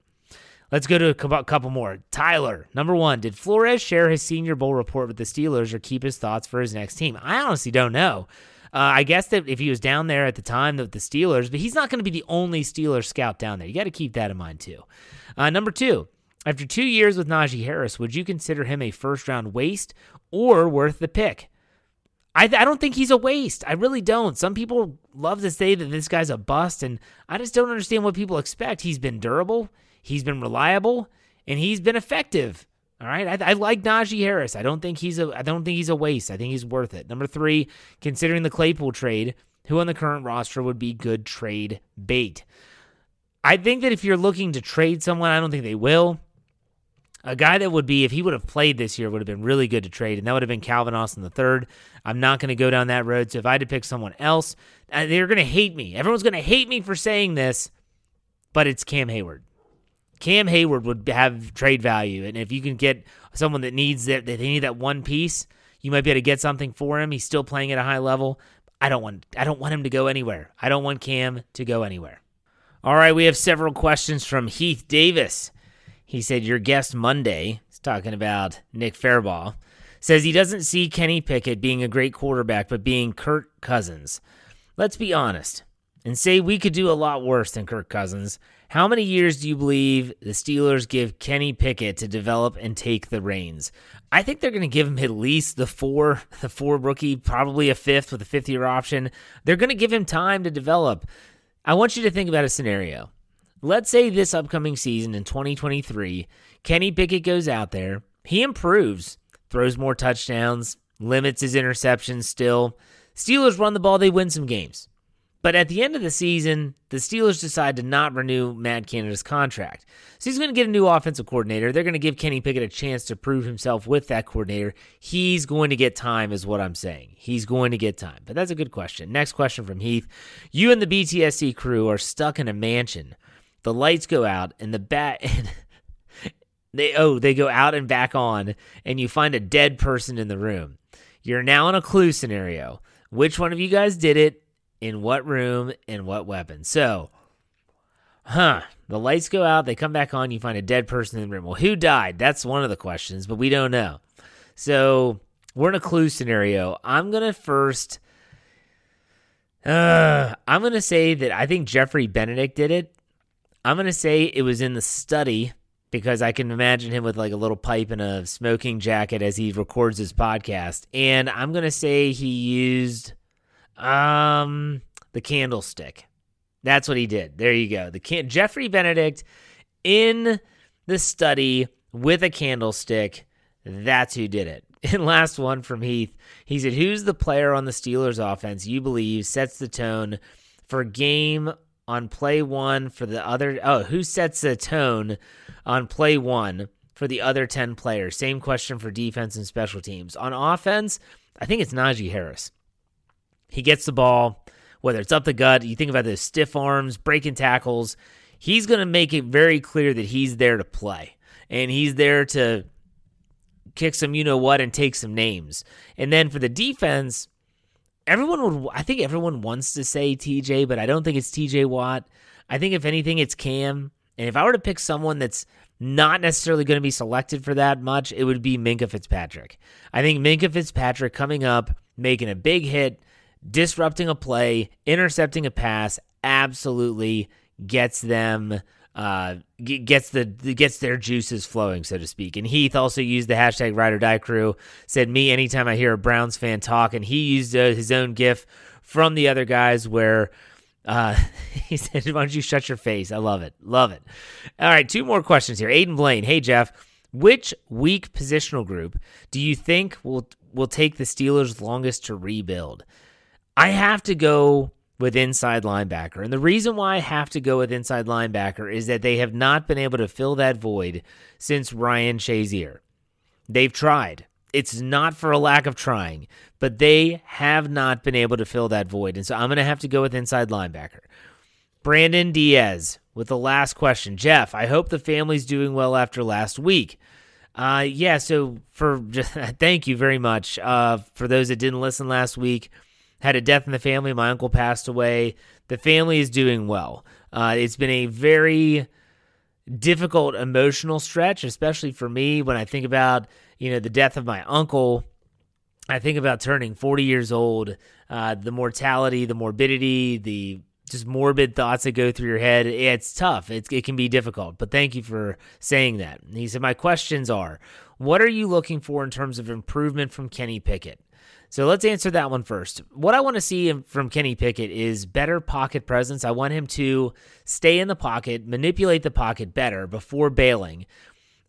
Let's 0.73 0.87
go 0.87 0.99
to 0.99 1.09
a 1.09 1.14
couple 1.44 1.70
more. 1.70 1.99
Tyler, 2.12 2.68
number 2.75 2.94
one, 2.94 3.20
did 3.20 3.37
Flores 3.37 3.83
share 3.83 4.09
his 4.09 4.23
Senior 4.23 4.55
Bowl 4.55 4.75
report 4.75 5.09
with 5.09 5.16
the 5.16 5.25
Steelers 5.25 5.73
or 5.73 5.81
keep 5.81 6.05
his 6.05 6.16
thoughts 6.16 6.46
for 6.46 6.61
his 6.61 6.75
next 6.75 6.94
team? 6.94 7.18
I 7.20 7.40
honestly 7.40 7.73
don't 7.73 7.92
know. 7.92 8.29
Uh, 8.73 8.79
I 8.79 9.03
guess 9.03 9.27
that 9.29 9.49
if 9.49 9.59
he 9.59 9.68
was 9.68 9.81
down 9.81 10.07
there 10.07 10.27
at 10.27 10.37
the 10.37 10.42
time 10.42 10.77
with 10.77 10.92
the 10.92 11.01
Steelers, 11.01 11.51
but 11.51 11.59
he's 11.59 11.75
not 11.75 11.90
going 11.90 11.99
to 11.99 12.09
be 12.09 12.11
the 12.11 12.25
only 12.29 12.62
Steelers 12.62 13.07
scout 13.07 13.37
down 13.37 13.59
there. 13.59 13.66
You 13.66 13.75
got 13.75 13.85
to 13.85 13.90
keep 13.90 14.12
that 14.12 14.31
in 14.31 14.37
mind 14.37 14.61
too. 14.61 14.85
Uh, 15.37 15.51
number 15.51 15.73
two, 15.73 16.07
after 16.46 16.64
two 16.64 16.85
years 16.85 17.18
with 17.18 17.29
Najee 17.29 17.64
Harris, 17.64 17.99
would 17.99 18.14
you 18.14 18.25
consider 18.25 18.62
him 18.62 18.81
a 18.81 18.92
first 18.92 19.27
round 19.27 19.53
waste 19.53 19.92
or 20.31 20.68
worth 20.68 21.01
the 21.01 21.09
pick? 21.09 21.51
I, 22.35 22.45
I 22.45 22.64
don't 22.64 22.81
think 22.81 22.95
he's 22.95 23.11
a 23.11 23.16
waste. 23.16 23.64
I 23.66 23.73
really 23.73 24.01
don't. 24.01 24.38
Some 24.38 24.55
people 24.55 24.99
love 25.14 25.40
to 25.43 25.51
say 25.51 25.75
that 25.75 25.85
this 25.87 26.09
guy's 26.09 26.31
a 26.31 26.38
bust, 26.38 26.83
and 26.83 27.01
I 27.29 27.38
just 27.38 27.55
don't 27.55 27.71
understand 27.71 28.05
what 28.05 28.14
people 28.14 28.38
expect. 28.38 28.83
He's 28.83 28.99
been 28.99 29.19
durable, 29.19 29.69
he's 30.01 30.25
been 30.25 30.40
reliable, 30.40 31.09
and 31.47 31.59
he's 31.59 31.81
been 31.81 31.97
effective. 31.97 32.66
All 33.01 33.09
right, 33.09 33.43
I, 33.43 33.51
I 33.51 33.53
like 33.55 33.83
Najee 33.83 34.21
Harris. 34.21 34.55
I 34.55 34.62
don't 34.62 34.81
think 34.81 34.99
he's 34.99 35.19
a 35.19 35.33
I 35.35 35.43
don't 35.43 35.64
think 35.64 35.77
he's 35.77 35.88
a 35.88 35.97
waste. 35.97 36.31
I 36.31 36.37
think 36.37 36.51
he's 36.51 36.66
worth 36.66 36.95
it. 36.95 37.09
Number 37.09 37.27
three, 37.27 37.69
considering 38.01 38.43
the 38.43 38.51
Claypool 38.51 38.93
trade, 38.93 39.35
who 39.66 39.81
on 39.81 39.87
the 39.87 39.95
current 39.95 40.25
roster 40.25 40.62
would 40.62 40.79
be 40.79 40.93
good 40.93 41.25
trade 41.25 41.81
bait? 42.05 42.45
I 43.43 43.57
think 43.57 43.81
that 43.83 43.93
if 43.93 44.05
you're 44.05 44.19
looking 44.19 44.53
to 44.53 44.61
trade 44.61 45.03
someone, 45.03 45.31
I 45.31 45.40
don't 45.40 45.51
think 45.51 45.64
they 45.64 45.75
will. 45.75 46.21
A 47.22 47.37
guy 47.37 47.59
that 47.59 47.70
would 47.70 47.85
be, 47.85 48.04
if 48.04 48.12
he 48.12 48.22
would 48.22 48.33
have 48.33 48.46
played 48.46 48.78
this 48.78 48.98
year, 48.98 49.11
would 49.11 49.20
have 49.20 49.26
been 49.26 49.42
really 49.42 49.68
good 49.68 49.85
to 49.85 49.90
trade, 49.90 50.18
and 50.18 50.26
that 50.26 50.33
would 50.33 50.42
have 50.42 50.48
been 50.48 50.61
Calvin 50.61 50.94
Austin 50.94 51.22
III. 51.22 51.66
I'm 52.04 52.18
not 52.18 52.40
going 52.40 52.48
to 52.48 52.54
go 52.54 52.70
down 52.70 52.87
that 52.87 53.04
road. 53.04 53.30
So 53.30 53.38
if 53.38 53.46
I 53.46 53.52
had 53.52 53.61
to 53.61 53.66
pick 53.66 53.85
someone 53.85 54.14
else, 54.18 54.56
uh, 54.90 55.04
they're 55.04 55.26
going 55.26 55.37
to 55.37 55.44
hate 55.44 55.76
me. 55.76 55.94
Everyone's 55.94 56.22
going 56.22 56.33
to 56.33 56.40
hate 56.40 56.68
me 56.68 56.80
for 56.80 56.94
saying 56.94 57.35
this, 57.35 57.70
but 58.54 58.66
it's 58.66 58.85
Cam 58.85 59.09
Heyward. 59.09 59.40
Cam 60.18 60.46
Heyward 60.46 60.85
would 60.85 61.09
have 61.09 61.52
trade 61.54 61.83
value, 61.83 62.24
and 62.24 62.37
if 62.37 62.52
you 62.52 62.62
can 62.62 62.76
get 62.76 63.04
someone 63.35 63.62
that 63.62 63.74
needs 63.74 64.06
that, 64.06 64.24
that 64.26 64.38
they 64.38 64.48
need 64.48 64.61
that 64.61 64.76
one 64.76 65.02
piece, 65.02 65.46
you 65.80 65.90
might 65.90 66.04
be 66.04 66.11
able 66.11 66.18
to 66.18 66.22
get 66.22 66.40
something 66.40 66.72
for 66.72 67.00
him. 67.00 67.11
He's 67.11 67.24
still 67.24 67.44
playing 67.44 67.72
at 67.72 67.78
a 67.78 67.83
high 67.83 67.98
level. 67.98 68.40
I 68.80 68.88
don't 68.88 69.02
want, 69.02 69.26
I 69.37 69.44
don't 69.44 69.61
want 69.61 69.74
him 69.74 69.83
to 69.83 69.90
go 69.90 70.06
anywhere. 70.06 70.52
I 70.61 70.70
don't 70.70 70.85
want 70.85 71.00
Cam 71.00 71.42
to 71.54 71.64
go 71.64 71.83
anywhere. 71.83 72.20
All 72.83 72.94
right, 72.94 73.14
we 73.14 73.26
have 73.26 73.37
several 73.37 73.74
questions 73.74 74.24
from 74.24 74.46
Heath 74.46 74.88
Davis. 74.88 75.50
He 76.11 76.23
said, 76.23 76.42
Your 76.42 76.59
guest 76.59 76.92
Monday, 76.92 77.61
he's 77.68 77.79
talking 77.79 78.12
about 78.12 78.62
Nick 78.73 78.94
Farabaugh, 78.94 79.55
says 80.01 80.25
he 80.25 80.33
doesn't 80.33 80.64
see 80.64 80.88
Kenny 80.88 81.20
Pickett 81.20 81.61
being 81.61 81.85
a 81.85 81.88
great 81.88 82.12
quarterback, 82.12 82.68
but 82.68 82.83
being 82.83 83.12
Kirk 83.12 83.61
Cousins. 83.61 84.20
Let's 84.77 84.96
be 84.96 85.14
honest 85.14 85.62
and 86.05 86.18
say 86.18 86.40
we 86.40 86.59
could 86.59 86.73
do 86.73 86.90
a 86.90 86.99
lot 86.99 87.25
worse 87.25 87.53
than 87.53 87.64
Kirk 87.64 87.88
Cousins. 87.88 88.40
How 88.70 88.88
many 88.88 89.05
years 89.05 89.40
do 89.40 89.49
you 89.49 89.55
believe 89.55 90.12
the 90.20 90.31
Steelers 90.31 90.88
give 90.88 91.20
Kenny 91.20 91.53
Pickett 91.53 91.99
to 91.99 92.09
develop 92.09 92.57
and 92.61 92.77
take 92.77 93.11
the 93.11 93.23
reins? 93.23 93.70
I 94.11 94.25
think 94.25 94.40
they're 94.40 94.51
going 94.51 94.62
to 94.62 94.66
give 94.66 94.88
him 94.88 94.99
at 94.99 95.12
least 95.12 95.59
the 95.59 95.66
four, 95.68 96.23
the 96.40 96.49
four 96.49 96.77
rookie, 96.77 97.14
probably 97.14 97.70
a 97.70 97.77
fifth 97.77 98.11
with 98.11 98.20
a 98.20 98.25
fifth 98.25 98.49
year 98.49 98.64
option. 98.64 99.12
They're 99.44 99.55
going 99.55 99.70
to 99.70 99.77
give 99.77 99.92
him 99.92 100.05
time 100.05 100.42
to 100.42 100.51
develop. 100.51 101.07
I 101.64 101.75
want 101.75 101.96
you 101.96 102.03
to 102.03 102.11
think 102.11 102.29
about 102.29 102.44
a 102.44 102.49
scenario. 102.49 103.11
Let's 103.62 103.90
say 103.90 104.09
this 104.09 104.33
upcoming 104.33 104.75
season 104.75 105.14
in 105.14 105.25
2023, 105.25 106.27
Kenny 106.62 106.92
Pickett 106.92 107.25
goes 107.25 107.46
out 107.46 107.73
there, 107.73 108.03
he 108.25 108.42
improves, 108.42 109.18
throws 109.51 109.77
more 109.77 109.94
touchdowns, 109.94 110.79
limits 110.99 111.42
his 111.42 111.55
interceptions 111.55 112.25
still. 112.25 112.79
Steelers 113.14 113.59
run 113.59 113.75
the 113.75 113.81
ball, 113.81 113.99
they 113.99 114.09
win 114.09 114.31
some 114.31 114.46
games. 114.46 114.88
But 115.42 115.55
at 115.55 115.68
the 115.68 115.83
end 115.83 115.96
of 115.96 116.03
the 116.03 116.11
season, 116.11 116.75
the 116.90 116.99
Steelers 116.99 117.40
decide 117.40 117.77
to 117.77 117.83
not 117.83 118.14
renew 118.14 118.53
Matt 118.53 118.87
Canada's 118.87 119.23
contract. 119.23 119.87
So 120.18 120.29
he's 120.29 120.38
going 120.38 120.51
to 120.51 120.55
get 120.55 120.66
a 120.66 120.70
new 120.70 120.87
offensive 120.87 121.25
coordinator. 121.25 121.73
They're 121.73 121.83
going 121.83 121.94
to 121.94 121.99
give 121.99 122.18
Kenny 122.18 122.42
Pickett 122.42 122.62
a 122.62 122.68
chance 122.68 123.05
to 123.07 123.16
prove 123.16 123.44
himself 123.44 123.87
with 123.87 124.09
that 124.09 124.27
coordinator. 124.27 124.75
He's 124.99 125.46
going 125.46 125.70
to 125.70 125.77
get 125.77 125.96
time, 125.96 126.31
is 126.31 126.46
what 126.46 126.61
I'm 126.61 126.75
saying. 126.75 127.14
He's 127.16 127.46
going 127.46 127.70
to 127.70 127.79
get 127.79 127.96
time. 127.96 128.20
But 128.27 128.37
that's 128.37 128.51
a 128.51 128.55
good 128.55 128.70
question. 128.70 129.12
Next 129.12 129.33
question 129.33 129.64
from 129.64 129.81
Heath. 129.81 130.07
You 130.53 130.73
and 130.73 130.83
the 130.83 130.87
BTSC 130.87 131.57
crew 131.57 131.88
are 131.88 131.99
stuck 131.99 132.38
in 132.38 132.49
a 132.49 132.53
mansion 132.53 133.16
the 133.62 133.75
lights 133.75 134.07
go 134.07 134.25
out 134.25 134.55
and 134.59 134.73
the 134.73 134.79
bat 134.79 135.23
they 136.75 136.94
oh 136.94 137.18
they 137.18 137.35
go 137.35 137.49
out 137.49 137.75
and 137.75 137.88
back 137.88 138.14
on 138.14 138.55
and 138.85 139.01
you 139.01 139.09
find 139.09 139.35
a 139.35 139.40
dead 139.40 139.79
person 139.79 140.18
in 140.18 140.29
the 140.29 140.38
room. 140.38 140.79
You're 141.23 141.42
now 141.42 141.68
in 141.68 141.75
a 141.75 141.83
clue 141.83 142.12
scenario. 142.12 142.81
Which 143.11 143.38
one 143.38 143.53
of 143.53 143.61
you 143.61 143.68
guys 143.68 143.96
did 143.96 144.16
it? 144.16 144.42
In 144.81 145.03
what 145.03 145.27
room? 145.27 145.73
And 145.87 146.07
what 146.07 146.27
weapon? 146.27 146.64
So 146.64 147.11
huh 148.25 148.62
the 148.88 148.99
lights 148.99 149.29
go 149.29 149.44
out 149.44 149.66
they 149.66 149.75
come 149.75 149.92
back 149.92 150.14
on 150.14 150.31
you 150.31 150.38
find 150.38 150.59
a 150.59 150.62
dead 150.62 150.87
person 150.87 151.20
in 151.20 151.29
the 151.29 151.35
room. 151.35 151.44
Well 151.44 151.55
who 151.55 151.77
died? 151.77 152.18
That's 152.18 152.44
one 152.44 152.62
of 152.62 152.70
the 152.70 152.77
questions 152.77 153.27
but 153.27 153.37
we 153.37 153.49
don't 153.49 153.70
know. 153.70 154.01
So 154.55 155.20
we're 155.55 155.70
in 155.70 155.75
a 155.75 155.81
clue 155.81 156.09
scenario. 156.09 156.79
I'm 156.85 157.11
gonna 157.11 157.33
first 157.33 157.99
uh, 159.64 160.35
i'm 160.49 160.62
gonna 160.62 160.81
say 160.81 161.14
that 161.14 161.33
i 161.33 161.46
think 161.46 161.68
jeffrey 161.68 162.07
benedict 162.07 162.57
did 162.57 162.70
it 162.70 162.94
I'm 163.64 163.77
going 163.77 163.87
to 163.87 163.92
say 163.92 164.25
it 164.25 164.42
was 164.42 164.61
in 164.61 164.75
the 164.75 164.81
study 164.81 165.53
because 165.90 166.23
I 166.23 166.33
can 166.33 166.51
imagine 166.51 166.92
him 166.92 167.05
with 167.05 167.16
like 167.16 167.33
a 167.33 167.37
little 167.37 167.57
pipe 167.57 167.90
and 167.90 168.01
a 168.01 168.25
smoking 168.25 168.81
jacket 168.81 169.23
as 169.23 169.37
he 169.37 169.53
records 169.53 169.99
his 169.99 170.12
podcast. 170.12 170.87
And 170.94 171.29
I'm 171.29 171.53
going 171.53 171.64
to 171.64 171.70
say 171.70 172.12
he 172.12 172.29
used 172.29 173.12
um 173.77 174.83
the 175.12 175.20
candlestick. 175.20 176.07
That's 176.62 176.88
what 176.88 176.96
he 176.96 177.07
did. 177.07 177.38
There 177.38 177.53
you 177.53 177.68
go. 177.68 177.90
The 177.90 178.01
can- 178.01 178.29
Jeffrey 178.29 178.68
Benedict 178.68 179.25
in 179.83 180.40
the 180.87 180.99
study 180.99 181.68
with 181.92 182.23
a 182.23 182.31
candlestick. 182.31 183.27
That's 183.64 184.14
who 184.14 184.29
did 184.29 184.46
it. 184.46 184.64
And 184.83 185.05
last 185.05 185.38
one 185.38 185.61
from 185.61 185.83
Heath. 185.83 186.16
He 186.46 186.59
said, 186.59 186.73
Who's 186.73 187.05
the 187.05 187.12
player 187.12 187.53
on 187.53 187.66
the 187.66 187.70
Steelers 187.70 188.18
offense 188.18 188.66
you 188.66 188.81
believe 188.81 189.27
sets 189.27 189.59
the 189.59 189.68
tone 189.68 190.18
for 190.68 190.85
game 190.85 191.53
on 191.90 192.09
play 192.09 192.40
one 192.40 192.88
for 192.88 193.05
the 193.05 193.26
other. 193.26 193.59
Oh, 193.64 193.83
who 193.83 194.05
sets 194.05 194.42
the 194.42 194.55
tone 194.55 195.18
on 195.66 195.88
play 195.88 196.16
one 196.16 196.68
for 196.94 197.09
the 197.09 197.20
other 197.20 197.48
10 197.48 197.74
players? 197.74 198.16
Same 198.16 198.38
question 198.38 198.79
for 198.79 198.92
defense 198.92 199.35
and 199.35 199.44
special 199.44 199.81
teams. 199.81 200.14
On 200.14 200.33
offense, 200.33 201.00
I 201.40 201.46
think 201.46 201.61
it's 201.61 201.72
Najee 201.72 202.12
Harris. 202.12 202.53
He 203.48 203.62
gets 203.62 203.87
the 203.87 203.92
ball, 203.92 204.46
whether 204.83 205.00
it's 205.00 205.11
up 205.11 205.24
the 205.24 205.33
gut, 205.33 205.64
you 205.64 205.74
think 205.74 205.90
about 205.90 206.05
those 206.05 206.20
stiff 206.20 206.55
arms, 206.55 206.96
breaking 206.96 207.35
tackles. 207.35 207.96
he's 208.38 208.66
going 208.66 208.79
to 208.79 208.87
make 208.87 209.12
it 209.12 209.24
very 209.24 209.59
clear 209.59 209.92
that 209.92 210.07
he's 210.07 210.37
there 210.37 210.59
to 210.59 210.64
play 210.64 211.16
and 211.50 211.72
he's 211.72 211.96
there 211.96 212.24
to 212.24 212.64
kick 213.74 213.96
some 213.96 214.14
you 214.14 214.22
know 214.22 214.38
what 214.38 214.61
and 214.61 214.72
take 214.72 214.94
some 214.94 215.12
names. 215.12 215.64
And 215.96 216.12
then 216.12 216.31
for 216.31 216.38
the 216.38 216.48
defense, 216.48 217.26
everyone 218.11 218.64
would 218.64 218.73
I 218.75 218.83
think 218.83 219.01
everyone 219.01 219.40
wants 219.40 219.73
to 219.75 219.85
say 219.85 220.16
TJ, 220.16 220.66
but 220.68 220.79
I 220.79 220.87
don't 220.87 221.05
think 221.05 221.16
it's 221.16 221.31
TJ 221.31 221.66
Watt. 221.66 222.07
I 222.49 222.59
think 222.59 222.75
if 222.75 222.85
anything 222.85 223.18
it's 223.18 223.37
Cam. 223.37 223.92
And 224.18 224.29
if 224.29 224.37
I 224.37 224.44
were 224.44 224.53
to 224.53 224.59
pick 224.59 224.79
someone 224.79 225.18
that's 225.18 225.46
not 225.79 226.20
necessarily 226.20 226.64
going 226.64 226.77
to 226.77 226.83
be 226.83 226.90
selected 226.90 227.42
for 227.42 227.55
that 227.55 227.81
much, 227.81 228.12
it 228.12 228.25
would 228.25 228.42
be 228.42 228.59
Minkah 228.59 228.90
Fitzpatrick. 228.90 229.59
I 229.94 230.03
think 230.03 230.18
Minkah 230.18 230.53
Fitzpatrick 230.53 231.14
coming 231.14 231.44
up, 231.44 231.70
making 231.96 232.29
a 232.29 232.35
big 232.35 232.66
hit, 232.66 233.01
disrupting 233.49 234.09
a 234.09 234.14
play, 234.14 234.68
intercepting 234.85 235.46
a 235.46 235.51
pass, 235.51 235.99
absolutely 236.23 237.31
gets 237.66 238.03
them 238.03 238.61
uh, 238.94 239.37
gets 239.62 240.11
the 240.11 240.24
gets 240.24 240.79
their 240.79 240.96
juices 240.96 241.46
flowing, 241.46 241.85
so 241.85 241.96
to 241.96 242.07
speak. 242.07 242.37
And 242.37 242.46
Heath 242.46 242.74
also 242.74 243.00
used 243.00 243.29
the 243.29 243.35
hashtag 243.35 243.76
Ride 243.76 243.92
or 243.92 243.98
Die 243.98 244.18
Crew. 244.18 244.57
Said 244.87 245.09
me 245.09 245.31
anytime 245.31 245.68
I 245.68 245.76
hear 245.76 245.92
a 245.92 245.98
Browns 245.98 246.37
fan 246.37 246.61
talk, 246.61 246.92
and 246.92 247.05
he 247.05 247.35
used 247.35 247.55
uh, 247.55 247.66
his 247.66 247.92
own 247.92 248.14
GIF 248.14 248.46
from 248.83 249.14
the 249.14 249.29
other 249.29 249.44
guys 249.44 249.88
where 249.88 250.31
uh, 250.85 251.14
he 251.53 251.76
said, 251.76 252.05
"Why 252.07 252.22
don't 252.22 252.35
you 252.35 252.42
shut 252.42 252.68
your 252.68 252.76
face?" 252.76 253.12
I 253.12 253.18
love 253.18 253.42
it, 253.42 253.55
love 253.62 253.92
it. 253.92 254.03
All 254.59 254.68
right, 254.68 254.88
two 254.88 255.05
more 255.05 255.22
questions 255.22 255.59
here. 255.59 255.68
Aiden 255.68 255.96
Blaine, 255.96 256.24
hey 256.24 256.40
Jeff, 256.40 256.72
which 257.12 257.55
weak 257.68 258.12
positional 258.12 258.66
group 258.66 258.98
do 259.31 259.40
you 259.40 259.55
think 259.55 259.98
will 260.03 260.29
will 260.53 260.66
take 260.66 260.96
the 260.96 261.05
Steelers 261.05 261.61
longest 261.61 262.07
to 262.07 262.16
rebuild? 262.16 262.85
I 263.57 263.68
have 263.68 264.03
to 264.05 264.14
go 264.14 264.72
with 265.00 265.16
inside 265.16 265.62
linebacker. 265.64 266.22
And 266.22 266.32
the 266.32 266.38
reason 266.38 266.76
why 266.76 266.96
I 266.96 266.98
have 266.98 267.30
to 267.30 267.40
go 267.40 267.58
with 267.58 267.72
inside 267.72 268.06
linebacker 268.06 268.72
is 268.72 268.86
that 268.86 269.02
they 269.02 269.16
have 269.16 269.34
not 269.34 269.66
been 269.66 269.78
able 269.78 269.98
to 269.98 270.06
fill 270.06 270.36
that 270.36 270.58
void 270.58 271.02
since 271.38 271.72
Ryan 271.72 272.18
Shazier. 272.18 272.78
They've 273.48 273.72
tried. 273.72 274.26
It's 274.52 274.80
not 274.80 275.16
for 275.16 275.30
a 275.30 275.38
lack 275.38 275.66
of 275.66 275.74
trying, 275.74 276.26
but 276.58 276.78
they 276.78 277.22
have 277.24 277.70
not 277.70 278.02
been 278.02 278.14
able 278.14 278.36
to 278.36 278.44
fill 278.44 278.68
that 278.68 278.88
void. 278.88 279.16
And 279.16 279.26
so 279.26 279.34
I'm 279.34 279.48
going 279.48 279.56
to 279.56 279.64
have 279.64 279.78
to 279.80 279.88
go 279.88 280.02
with 280.02 280.14
inside 280.14 280.50
linebacker. 280.50 281.00
Brandon 281.82 282.30
Diaz 282.30 282.98
with 283.14 283.28
the 283.28 283.38
last 283.38 283.74
question. 283.74 284.16
Jeff, 284.16 284.54
I 284.54 284.66
hope 284.66 284.90
the 284.90 284.98
family's 284.98 285.46
doing 285.46 285.72
well 285.72 285.96
after 285.96 286.22
last 286.22 286.58
week. 286.58 286.98
Uh, 287.54 287.84
yeah, 287.88 288.18
so 288.18 288.58
for 288.70 288.98
thank 289.12 289.86
you 289.86 289.96
very 289.96 290.18
much. 290.18 290.58
Uh, 290.58 290.98
for 291.14 291.26
those 291.26 291.48
that 291.48 291.56
didn't 291.56 291.80
listen 291.80 292.06
last 292.06 292.36
week, 292.36 292.70
had 293.20 293.37
a 293.37 293.40
death 293.40 293.66
in 293.66 293.72
the 293.72 293.78
family. 293.78 294.12
My 294.12 294.30
uncle 294.30 294.50
passed 294.50 294.88
away. 294.88 295.37
The 295.68 295.78
family 295.78 296.18
is 296.18 296.30
doing 296.30 296.66
well. 296.66 297.04
Uh, 297.33 297.54
it's 297.56 297.76
been 297.76 297.90
a 297.90 298.06
very 298.06 298.88
difficult 299.78 300.35
emotional 300.35 300.98
stretch, 300.98 301.44
especially 301.44 301.92
for 301.92 302.09
me 302.09 302.42
when 302.42 302.56
I 302.56 302.64
think 302.64 302.85
about 302.85 303.26
you 303.59 303.70
know 303.70 303.78
the 303.78 303.90
death 303.90 304.16
of 304.16 304.26
my 304.26 304.42
uncle. 304.44 305.04
I 305.88 305.98
think 305.98 306.18
about 306.18 306.40
turning 306.40 306.74
40 306.74 307.02
years 307.02 307.33
old, 307.33 307.76
uh, 308.09 308.37
the 308.37 308.52
mortality, 308.52 309.24
the 309.24 309.35
morbidity, 309.35 310.18
the 310.18 310.61
just 310.88 311.06
morbid 311.06 311.56
thoughts 311.56 311.85
that 311.85 311.92
go 311.92 312.12
through 312.12 312.28
your 312.28 312.38
head. 312.38 312.66
It's 312.66 313.12
tough. 313.12 313.50
It's, 313.50 313.72
it 313.72 313.85
can 313.85 313.96
be 313.96 314.09
difficult. 314.09 314.59
But 314.59 314.70
thank 314.70 314.94
you 314.94 315.02
for 315.02 315.38
saying 315.59 315.98
that. 315.98 316.20
he 316.33 316.48
said, 316.48 316.62
My 316.62 316.74
questions 316.74 317.30
are 317.30 317.61
what 317.98 318.22
are 318.22 318.28
you 318.28 318.46
looking 318.46 318.80
for 318.80 319.04
in 319.04 319.11
terms 319.11 319.38
of 319.38 319.50
improvement 319.50 320.12
from 320.12 320.28
Kenny 320.28 320.59
Pickett? 320.59 321.00
So 321.50 321.66
let's 321.66 321.84
answer 321.84 322.12
that 322.12 322.30
one 322.30 322.44
first. 322.44 322.80
What 322.92 323.14
I 323.14 323.20
want 323.20 323.34
to 323.34 323.40
see 323.40 323.72
from 323.72 324.08
Kenny 324.08 324.36
Pickett 324.36 324.70
is 324.70 325.04
better 325.04 325.40
pocket 325.40 325.84
presence. 325.84 326.24
I 326.24 326.30
want 326.30 326.54
him 326.54 326.68
to 326.68 327.12
stay 327.44 327.80
in 327.80 327.88
the 327.88 327.96
pocket, 327.96 328.46
manipulate 328.46 329.02
the 329.02 329.10
pocket 329.10 329.52
better 329.52 329.88
before 329.88 330.30
bailing. 330.30 330.86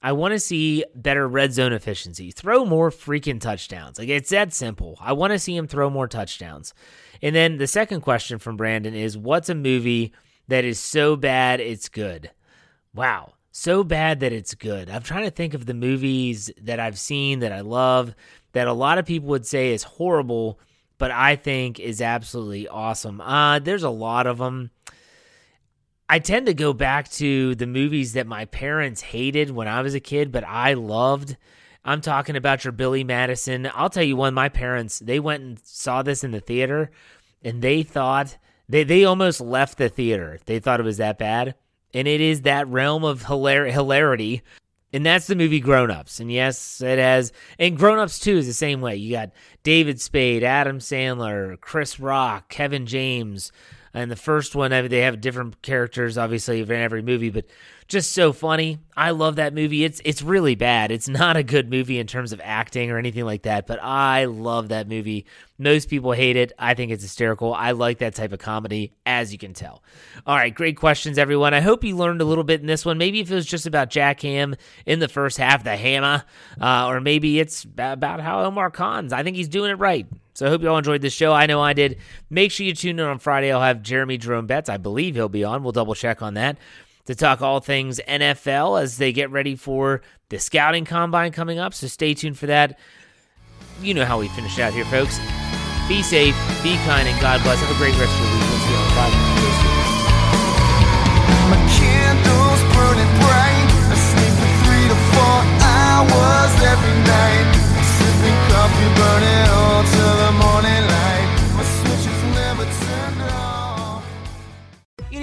I 0.02 0.14
want 0.14 0.32
to 0.32 0.40
see 0.40 0.84
better 0.96 1.28
red 1.28 1.54
zone 1.54 1.72
efficiency. 1.72 2.32
Throw 2.32 2.66
more 2.66 2.90
freaking 2.90 3.40
touchdowns. 3.40 4.00
Like 4.00 4.10
it's 4.10 4.32
that 4.32 4.54
simple. 4.54 4.98
I 5.00 5.14
want 5.14 5.34
to 5.34 5.40
see 5.40 5.56
him 5.56 5.68
throw 5.68 5.92
more 5.92 6.08
touchdowns. 6.08 6.74
And 7.22 7.36
then 7.36 7.58
the 7.58 7.68
second 7.68 8.02
question 8.02 8.40
from 8.40 8.58
Brandon 8.58 8.96
is 8.96 9.16
what's 9.16 9.50
a 9.50 9.56
movie 9.56 10.14
that 10.48 10.66
is 10.66 10.80
so 10.80 11.16
bad 11.16 11.60
it's 11.60 11.90
good? 11.90 12.32
Wow. 12.96 13.34
So 13.52 13.84
bad 13.84 14.22
that 14.22 14.34
it's 14.34 14.56
good. 14.56 14.90
I'm 14.90 15.04
trying 15.04 15.26
to 15.26 15.32
think 15.32 15.54
of 15.54 15.66
the 15.68 15.74
movies 15.74 16.50
that 16.60 16.80
I've 16.80 16.98
seen 16.98 17.40
that 17.40 17.52
I 17.52 17.62
love 17.62 18.16
that 18.54 18.68
a 18.68 18.74
lot 18.74 18.98
of 18.98 19.06
people 19.06 19.30
would 19.30 19.46
say 19.46 19.74
is 19.74 19.84
horrible, 19.84 20.60
but 20.98 21.12
I 21.12 21.36
think 21.36 21.80
is 21.80 22.02
absolutely 22.02 22.68
awesome. 22.68 23.22
Uh, 23.22 23.60
there's 23.60 23.84
a 23.84 23.90
lot 23.90 24.28
of 24.28 24.38
them. 24.38 24.72
I 26.10 26.20
tend 26.20 26.48
to 26.48 26.54
go 26.54 26.74
back 26.74 27.10
to 27.12 27.56
the 27.56 27.68
movies 27.68 28.14
that 28.14 28.28
my 28.28 28.46
parents 28.46 29.02
hated 29.02 29.50
when 29.52 29.68
I 29.68 29.82
was 29.82 29.96
a 29.96 30.00
kid, 30.00 30.32
but 30.32 30.44
I 30.44 30.74
loved. 30.74 31.38
I'm 31.84 32.02
talking 32.02 32.36
about 32.36 32.64
your 32.64 32.74
Billy 32.74 33.04
Madison. 33.04 33.70
I'll 33.74 33.90
tell 33.90 34.04
you 34.04 34.16
one, 34.16 34.34
my 34.34 34.50
parents, 34.50 35.00
they 35.00 35.20
went 35.20 35.44
and 35.44 35.60
saw 35.64 36.04
this 36.04 36.24
in 36.24 36.32
the 36.32 36.40
theater 36.40 36.92
and 37.44 37.62
they 37.62 37.82
thought 37.84 38.38
they, 38.70 38.84
they 38.84 39.06
almost 39.06 39.42
left 39.42 39.78
the 39.78 39.90
theater. 39.90 40.40
They 40.46 40.60
thought 40.60 40.80
it 40.80 40.84
was 40.84 40.98
that 40.98 41.18
bad. 41.18 41.56
And 41.94 42.08
it 42.08 42.22
is 42.22 42.44
that 42.44 42.68
realm 42.68 43.04
of 43.04 43.24
hilar- 43.24 43.72
hilarity 43.72 44.44
and 44.94 45.06
that's 45.06 45.28
the 45.28 45.36
movie 45.36 45.60
Grown 45.60 45.92
Ups. 45.92 46.20
And 46.20 46.32
yes, 46.32 46.82
it 46.82 47.00
has. 47.00 47.32
And 47.58 47.78
Grown 47.78 48.00
Ups 48.00 48.20
2 48.20 48.38
is 48.38 48.48
the 48.48 48.54
same 48.54 48.82
way. 48.82 48.96
You 48.96 49.12
got 49.12 49.32
David 49.64 50.02
Spade, 50.02 50.44
Adam 50.44 50.80
Sandler, 50.80 51.60
Chris 51.60 52.00
Rock, 52.00 52.50
Kevin 52.50 52.86
James. 52.86 53.52
And 53.94 54.10
the 54.10 54.16
first 54.16 54.56
one, 54.56 54.72
they 54.72 55.02
have 55.02 55.20
different 55.20 55.62
characters, 55.62 56.18
obviously, 56.18 56.62
in 56.62 56.72
every 56.72 57.02
movie, 57.02 57.30
but 57.30 57.46
just 57.92 58.14
so 58.14 58.32
funny. 58.32 58.80
I 58.96 59.12
love 59.12 59.36
that 59.36 59.54
movie. 59.54 59.84
It's 59.84 60.02
it's 60.06 60.22
really 60.22 60.56
bad. 60.56 60.92
It's 60.92 61.10
not 61.10 61.36
a 61.36 61.44
good 61.44 61.70
movie 61.70 62.00
in 62.00 62.08
terms 62.08 62.32
of 62.32 62.40
acting 62.42 62.90
or 62.90 62.98
anything 62.98 63.26
like 63.26 63.44
that, 63.44 63.68
but 63.68 63.84
I 63.84 64.26
love 64.26 64.70
that 64.70 64.88
movie. 64.88 65.26
Most 65.60 65.90
people 65.90 66.14
hate 66.14 66.38
it. 66.38 66.54
I 66.58 66.74
think 66.74 66.92
it's 66.92 67.04
hysterical. 67.04 67.54
I 67.54 67.72
like 67.72 67.98
that 67.98 68.16
type 68.16 68.32
of 68.32 68.40
comedy, 68.40 68.94
as 69.06 69.34
you 69.34 69.38
can 69.38 69.54
tell. 69.54 69.84
All 70.26 70.36
right, 70.36 70.56
great 70.56 70.78
questions, 70.78 71.18
everyone. 71.18 71.54
I 71.54 71.60
hope 71.60 71.84
you 71.84 71.96
learned 71.98 72.22
a 72.22 72.26
little 72.26 72.46
bit 72.46 72.62
in 72.62 72.68
this 72.68 72.86
one. 72.86 72.98
Maybe 72.98 73.20
if 73.20 73.30
it 73.30 73.36
was 73.36 73.46
just 73.46 73.68
about 73.68 73.90
Jack 73.90 74.22
Ham 74.22 74.56
in 74.86 75.00
the 75.00 75.10
first 75.10 75.38
half, 75.38 75.64
the 75.64 75.76
hammer, 75.76 76.24
uh, 76.60 76.88
or 76.88 77.02
maybe 77.02 77.40
it's 77.40 77.66
about 77.66 78.22
how 78.22 78.46
Omar 78.46 78.72
Khan's. 78.72 79.12
I 79.12 79.22
think 79.22 79.36
he's 79.36 79.50
doing 79.50 79.70
it 79.70 79.80
right. 79.80 80.08
So 80.34 80.48
I 80.48 80.50
hope 80.50 80.62
you 80.62 80.70
all 80.70 80.78
enjoyed 80.78 81.02
this 81.02 81.14
show. 81.14 81.34
I 81.34 81.46
know 81.46 81.62
I 81.62 81.74
did. 81.74 81.98
Make 82.30 82.52
sure 82.52 82.66
you 82.66 82.74
tune 82.74 83.00
in 83.00 83.06
on 83.06 83.20
Friday. 83.20 83.52
I'll 83.52 83.62
have 83.62 83.82
Jeremy 83.82 84.18
Jerome 84.18 84.48
Betts. 84.48 84.70
I 84.70 84.78
believe 84.78 85.16
he'll 85.16 85.30
be 85.30 85.44
on. 85.44 85.62
We'll 85.62 85.74
double 85.74 85.94
check 85.94 86.22
on 86.22 86.36
that 86.36 86.58
to 87.12 87.16
talk 87.16 87.42
all 87.42 87.60
things 87.60 88.00
NFL 88.08 88.82
as 88.82 88.98
they 88.98 89.12
get 89.12 89.30
ready 89.30 89.56
for 89.56 90.02
the 90.30 90.40
scouting 90.40 90.86
combine 90.86 91.34
coming 91.34 91.60
up. 91.60 91.74
So 91.74 91.88
stay 91.88 92.14
tuned 92.14 92.38
for 92.38 92.48
that. 92.48 92.80
You 93.82 93.94
know 93.94 94.06
how 94.06 94.20
we 94.20 94.30
finish 94.30 94.58
out 94.60 94.74
here, 94.74 94.86
folks. 94.86 95.20
Be 95.88 96.02
safe, 96.02 96.36
be 96.64 96.76
kind, 96.86 97.08
and 97.08 97.20
God 97.22 97.44
bless. 97.44 97.60
Have 97.60 97.76
a 97.76 97.78
great 97.78 97.98
rest 98.00 98.14
of 98.14 98.20
your 98.20 98.32
week. 98.32 98.50
We'll 98.50 98.60
see 98.60 98.72
you 98.72 98.78
on 98.78 98.92
Friday. 98.92 99.51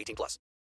18 0.00 0.16
plus. 0.16 0.38